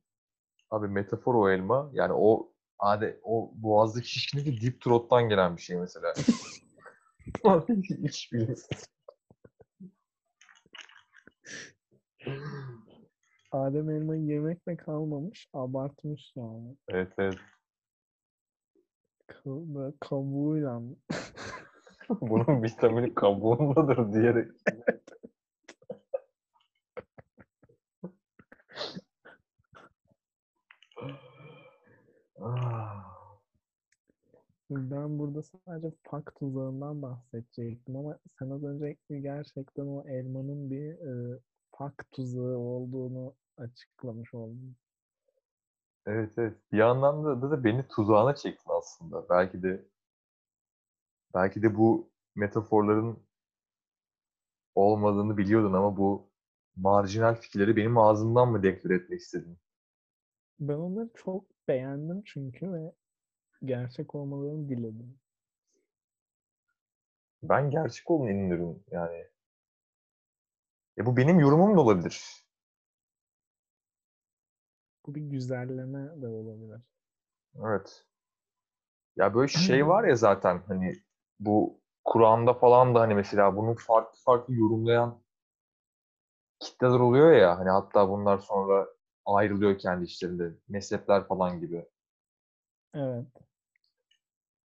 [0.71, 1.91] Abi metafor o elma.
[1.93, 6.15] Yani o ade o boğazdaki şişkinlik de deep throat'tan gelen bir şey mesela.
[8.05, 8.57] Hiç bilmiyorum.
[13.53, 15.49] Adem elmayı yemekle kalmamış.
[15.53, 16.77] Abartmış yani.
[16.89, 17.39] Evet evet.
[19.29, 20.83] Ka- böyle kabuğuyla.
[22.21, 24.51] Bunun vitamini kabuğundadır diyerek.
[32.41, 33.05] Ah.
[34.71, 41.41] Ben burada sadece pak tuzağından bahsedecektim ama sen az önce gerçekten o elmanın bir e,
[41.73, 44.77] pak tuzağı olduğunu açıklamış oldun.
[46.07, 46.57] Evet evet.
[46.73, 49.29] Bir yandan da, da, beni tuzağına çektin aslında.
[49.29, 49.85] Belki de
[51.35, 53.19] belki de bu metaforların
[54.75, 56.31] olmadığını biliyordun ama bu
[56.77, 59.59] marjinal fikirleri benim ağzımdan mı deklar etmek istedin?
[60.61, 62.93] Ben onları çok beğendim çünkü ve
[63.65, 65.19] gerçek olmalarını diledim.
[67.43, 69.27] Ben gerçek olduğunu inanıyorum yani.
[70.99, 72.23] E bu benim yorumum da olabilir.
[75.07, 76.81] Bu bir güzelleme de olabilir.
[77.65, 78.05] Evet.
[79.17, 81.03] Ya böyle şey var ya zaten hani
[81.41, 85.23] bu Kur'an'da falan da hani mesela bunu farklı farklı yorumlayan
[86.61, 88.89] kitleler oluyor ya hani hatta bunlar sonra
[89.27, 90.55] ayrılıyor kendi işlerinde.
[90.69, 91.89] Mezhepler falan gibi.
[92.95, 93.27] Evet.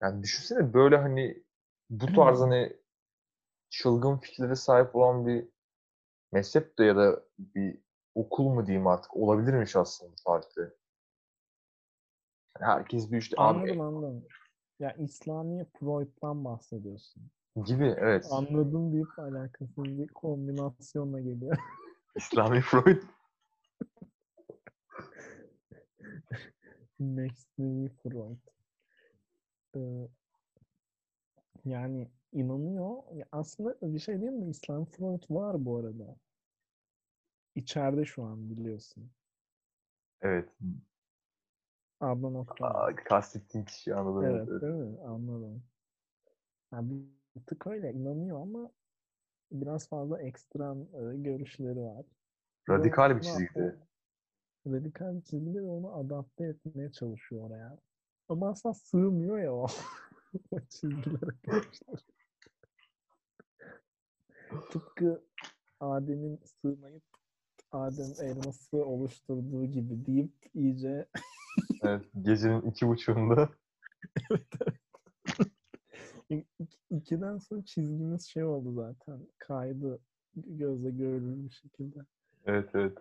[0.02, 1.44] Yani düşünsene böyle hani
[1.92, 2.74] bu tarz hani
[3.70, 5.48] çılgın fikirlere sahip olan bir
[6.32, 7.78] mezhep de ya da bir
[8.16, 10.76] okul mu diyeyim artık olabilirmiş aslında farklı.
[12.60, 14.26] Yani herkes bir işte abi Anladım anladım.
[14.80, 17.24] Ya İslami Freud'dan bahsediyorsun.
[17.66, 18.28] gibi evet.
[18.32, 21.58] Anladım deyip alakasız bir kombinasyonla geliyor.
[22.16, 23.02] İslami Freud
[27.00, 28.38] Mesnevi Freud.
[29.76, 30.08] Ee,
[31.66, 33.04] yani inanıyor.
[33.14, 34.50] Ya aslında bir şey değil mi?
[34.50, 36.16] İslam Freud var bu arada.
[37.56, 39.12] İçeride şu an biliyorsun.
[40.22, 40.50] evet.
[42.00, 42.76] Adnan Oktar.
[42.76, 44.26] Aa, kastettiğin kişiyi anladım.
[44.26, 44.62] Evet, evet.
[44.62, 45.02] değil mi?
[45.02, 45.64] Anladım.
[46.74, 47.06] Yani
[47.36, 48.72] bir tık öyle inanıyor ama
[49.52, 52.06] biraz fazla ekstrem e, görüşleri var.
[52.70, 53.76] Ve Radikal bir çizgide.
[54.66, 57.78] o radikal bir çizgide onu adapte etmeye çalışıyor oraya.
[58.30, 59.68] Ama aslında sığmıyor ya o,
[60.52, 62.06] o çizgilere görüşler.
[64.72, 65.24] Tıpkı
[65.80, 67.04] Adem'in sığmayıp
[67.72, 71.10] Adem elması oluşturduğu gibi deyip iyice
[71.84, 73.50] Evet, gecenin iki buçuğunda.
[74.32, 76.46] evet evet.
[76.90, 79.28] İkiden sonra çizgimiz şey oldu zaten.
[79.38, 80.00] Kaydı
[80.36, 82.00] gözle görülür bir şekilde.
[82.46, 82.98] Evet evet.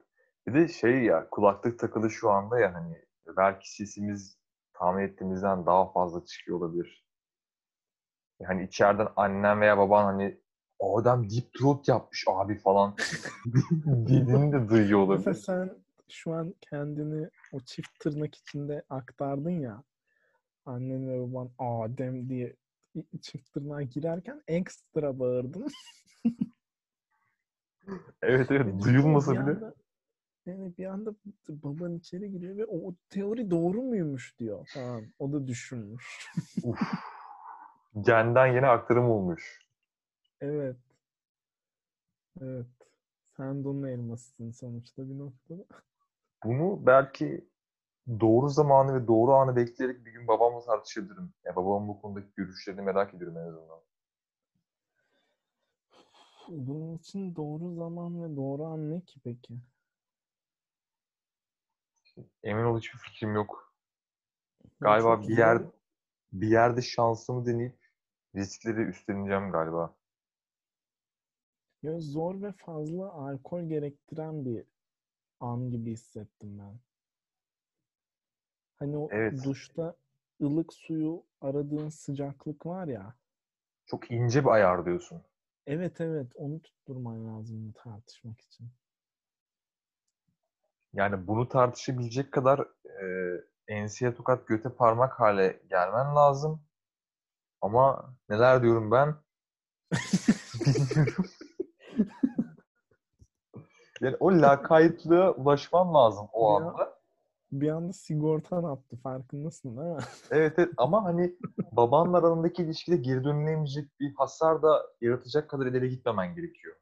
[0.47, 3.05] Bir de şey ya kulaklık takılı şu anda ya hani
[3.37, 4.39] belki sesimiz
[4.73, 7.05] tahmin ettiğimizden daha fazla çıkıyor olabilir.
[8.41, 10.39] Yani içeriden annem veya baban hani
[10.79, 12.97] o adam deep throat yapmış abi falan
[13.85, 15.35] dediğini de duyuyor Mesela olabilir.
[15.35, 15.71] sen
[16.09, 19.83] şu an kendini o çift tırnak içinde aktardın ya.
[20.67, 22.57] Annen ve baban Adem diye
[23.23, 25.67] çift tırnağa girerken ekstra bağırdın.
[28.23, 29.41] Evet evet Ve duyulmasa bile.
[29.41, 29.75] anda-
[30.47, 31.15] Yani bir anda
[31.49, 35.05] baban içeri giriyor ve o, teori doğru muymuş diyor falan.
[35.19, 36.27] O da düşünmüş.
[38.01, 39.61] Genden yine aktarım olmuş.
[40.41, 40.77] Evet.
[42.41, 42.67] Evet.
[43.37, 45.65] Sen de onun elmasısın sonuçta bir noktada.
[46.45, 47.49] Bunu belki
[48.21, 51.33] doğru zamanı ve doğru anı bekleyerek bir gün babamla tartışabilirim.
[51.45, 53.81] Ya babamın bu konudaki görüşlerini merak ediyorum en azından.
[56.49, 59.55] Bunun için doğru zaman ve doğru an ne ki peki?
[62.43, 63.75] Emin ol hiçbir fikrim yok.
[64.81, 65.63] Galiba çok bir yer
[66.33, 67.80] bir yerde şansımı deneyip
[68.37, 69.95] riskleri üstleneceğim galiba.
[71.83, 74.65] Ya zor ve fazla alkol gerektiren bir
[75.41, 76.81] an gibi hissettim ben.
[78.79, 79.45] Hani o Evet.
[79.45, 79.97] duşta
[80.43, 83.15] ılık suyu aradığın sıcaklık var ya.
[83.87, 85.23] Çok ince bir ayar diyorsun.
[85.67, 88.71] Evet evet onu tutturman lazım tartışmak için.
[90.93, 93.05] Yani bunu tartışabilecek kadar e,
[93.69, 96.63] enseye tokat göte parmak hale gelmen lazım.
[97.63, 99.15] Ama neler diyorum ben?
[100.67, 101.27] Bilmiyorum.
[104.01, 106.57] Yani o lakaytlığa ulaşman lazım o Ya.
[106.57, 107.01] anda.
[107.53, 110.03] Bir anda sigortan attı farkındasın değil mi?
[110.31, 111.37] Evet, evet ama hani
[111.73, 116.77] babanla arandaki ilişkide geri dönülemeyecek bir hasar da yaratacak kadar ileri gitmemen gerekiyor.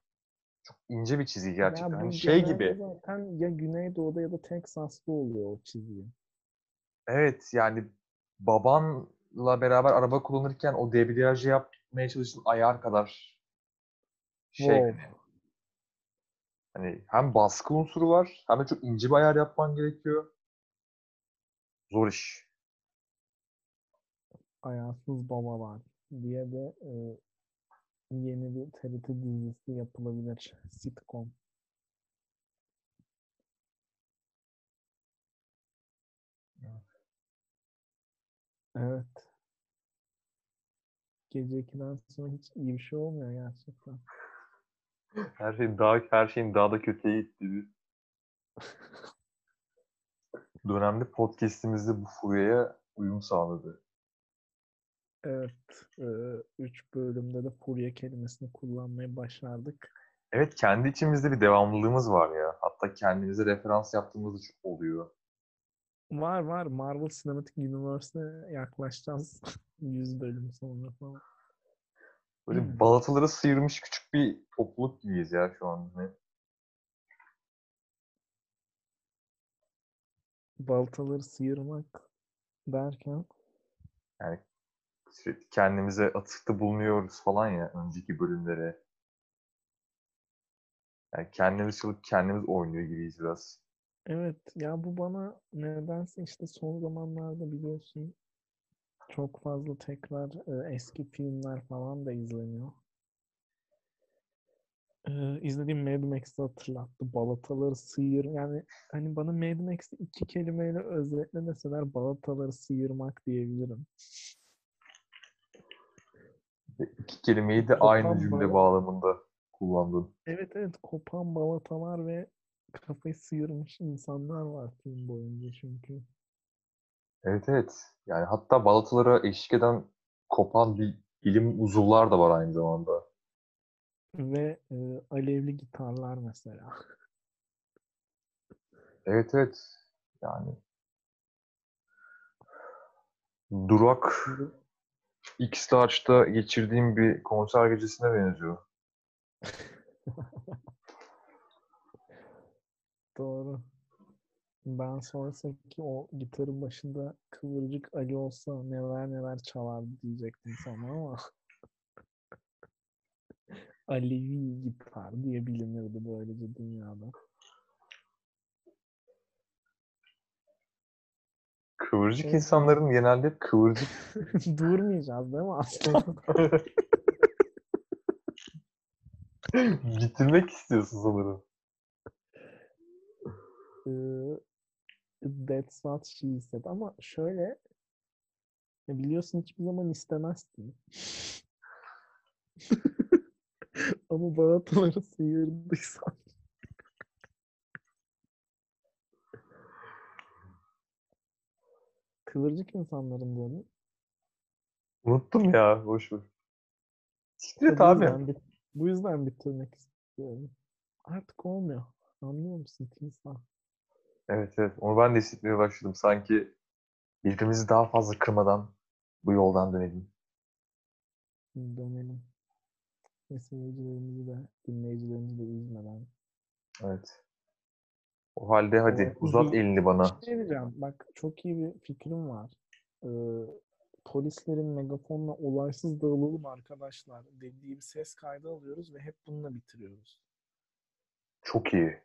[0.63, 1.91] Çok ince bir çizgi gerçekten.
[1.91, 2.77] Ya Hani şey gibi.
[2.79, 6.05] Zaten ya Güneydoğu'da ya da Teksas'ta oluyor o çizgi.
[7.07, 7.85] Evet yani
[9.31, 13.39] babanla beraber araba kullanırken o debriyajı yapmaya çalıştığın ayar kadar
[14.53, 15.03] şey Wow.
[15.03, 15.15] hani,
[16.75, 20.33] hani hem baskı unsuru var hem de çok ince bir ayar yapman gerekiyor.
[21.91, 22.49] Zor iş.
[24.63, 25.81] Ayarsız Babalar
[26.23, 26.91] diye de e,
[28.11, 30.55] yeni bir TRT dizisi yapılabilir.
[30.71, 31.33] Sitcom.
[38.81, 39.29] Evet.
[41.31, 43.99] Gece 2'den sonra hiç iyi bir şey olmuyor gerçekten.
[45.35, 47.69] Her şeyin daha her şeyin daha da kötüye gittiği
[50.69, 53.83] dönemde podcast'imizde bu furyaya uyum sağladı.
[55.25, 55.53] Evet.
[56.59, 59.93] 3 bölümde de furya kelimesini kullanmayı başardık.
[60.33, 62.57] Evet kendi içimizde bir devamlılığımız var ya.
[62.61, 65.11] Hatta kendimize referans yaptığımız da çok oluyor.
[66.13, 66.67] Var var.
[66.67, 69.41] Marvel Cinematic Universe'e yaklaşacağız.
[69.81, 71.21] 100 bölüm sonra falan.
[72.49, 72.81] Böyle Hmm.
[72.81, 75.91] balataları sıyırmış küçük bir topluluk gibiyiz ya şu an.
[75.95, 76.11] Hani
[80.59, 82.11] Baltaları sıyırmak
[82.67, 83.25] derken
[84.21, 84.41] Yani
[85.11, 88.83] sürekli kendimize atıfta bulunuyoruz falan ya önceki bölümlere.
[91.15, 93.61] Yani kendimiz çalıp kendimiz oynuyor gibiyiz biraz.
[94.09, 98.15] Evet ya bu bana nedense işte son zamanlarda biliyorsun
[99.09, 102.73] çok fazla tekrar e, eski filmler falan da izleniyor.
[105.09, 107.13] E, izlediğim Mad Max'i hatırlattı.
[107.15, 108.25] Balataları sıyır.
[108.25, 113.87] Yani hani bana Mad Max'i iki kelimeyle özetle deseler balataları sıyırmak diyebilirim.
[116.99, 119.17] İki kelimeyi de Kopan aynı cümle bağlamında
[119.53, 120.15] kullandın.
[120.27, 122.27] Evet evet kopan balatalar ve
[122.73, 126.03] kafayı sıyırmış insanlar var film boyunca çünkü.
[127.25, 127.87] Evet evet.
[128.07, 129.85] Yani hatta balatalara eşlik eden
[130.29, 133.09] kopan bir ilim uzuvlar da var aynı zamanda.
[134.15, 134.77] Ve e,
[135.11, 136.75] alevli gitarlar mesela.
[139.07, 139.79] Evet evet.
[140.23, 140.57] Yani
[143.69, 144.29] Durak
[145.39, 148.59] X-Large'da geçirdiğim bir konser gecesine benziyor.
[153.19, 153.61] Doğru.
[154.67, 161.17] Ben sorsa ki o gitarın başında kıvırcık Ali olsa neler neler çalardı diyecektim sana ama
[163.89, 167.11] Alevi gitar diye bilinirdi böylece dünyada.
[171.77, 173.89] Kıvırcık şey insanların genelde kıvırcık...
[174.59, 176.05] Durmayacağız değil mi aslında?
[180.01, 181.48] Bitirmek istiyorsun sanırım.
[185.23, 186.65] That's what she said.
[186.65, 187.59] Ama şöyle
[188.89, 190.77] biliyorsun hiçbir zaman istemezsin.
[194.11, 196.15] Ama balataları sıyırdıysan
[202.25, 203.65] kıvırcık insanların bunu.
[205.05, 205.87] Unuttum ya.
[205.87, 206.21] Boş ver.
[207.37, 208.05] Siktir et bu abi.
[208.05, 208.37] yüzden,
[208.75, 210.51] bu yüzden bitirmek istiyorum.
[211.05, 211.85] Artık olmuyor.
[212.23, 213.37] Anlıyor musun Timsah?
[214.29, 214.73] Evet evet.
[214.81, 215.95] Onu ben de hissetmeye başladım.
[215.95, 216.55] Sanki
[217.25, 218.71] birbirimizi daha fazla kırmadan
[219.25, 220.11] bu yoldan dönelim.
[221.57, 222.23] Dönelim.
[223.31, 226.07] Ve seyircilerimizi de dinleyicilerimizi de üzmeden.
[226.85, 227.23] Evet.
[228.37, 230.05] O halde hadi Evet, uzat uzun- elini bana.
[230.21, 230.75] Bir şey diyeceğim.
[230.77, 232.51] Bak çok iyi bir fikrim var.
[233.05, 233.09] Ee,
[234.05, 240.19] polislerin megafonla olaysız dağılalım arkadaşlar dediği bir ses kaydı alıyoruz ve hep bununla bitiriyoruz.
[241.43, 242.01] Çok iyi.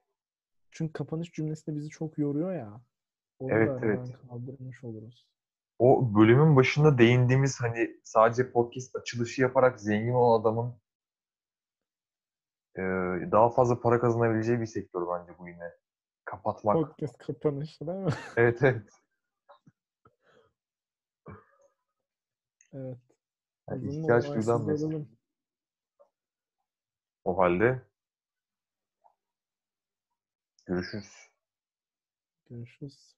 [0.73, 2.81] Çünkü kapanış cümlesi de bizi çok yoruyor ya.
[3.39, 4.15] Onu Evet, evet.
[4.29, 5.27] kaldırmış oluruz.
[5.79, 10.75] O bölümün başında değindiğimiz hani sadece podcast açılışı yaparak zengin olan adamın
[13.31, 15.71] daha fazla para kazanabileceği bir sektör bence bu yine.
[16.25, 16.75] Kapatmak.
[16.75, 18.11] Podcast kapanışı değil mi?
[18.37, 18.89] Evet evet.
[22.73, 22.97] evet.
[23.69, 25.07] Yani ihtiyaç duyulan.
[27.23, 27.81] O halde
[30.65, 31.29] görüşürüz.
[32.49, 33.15] Görüşürüz.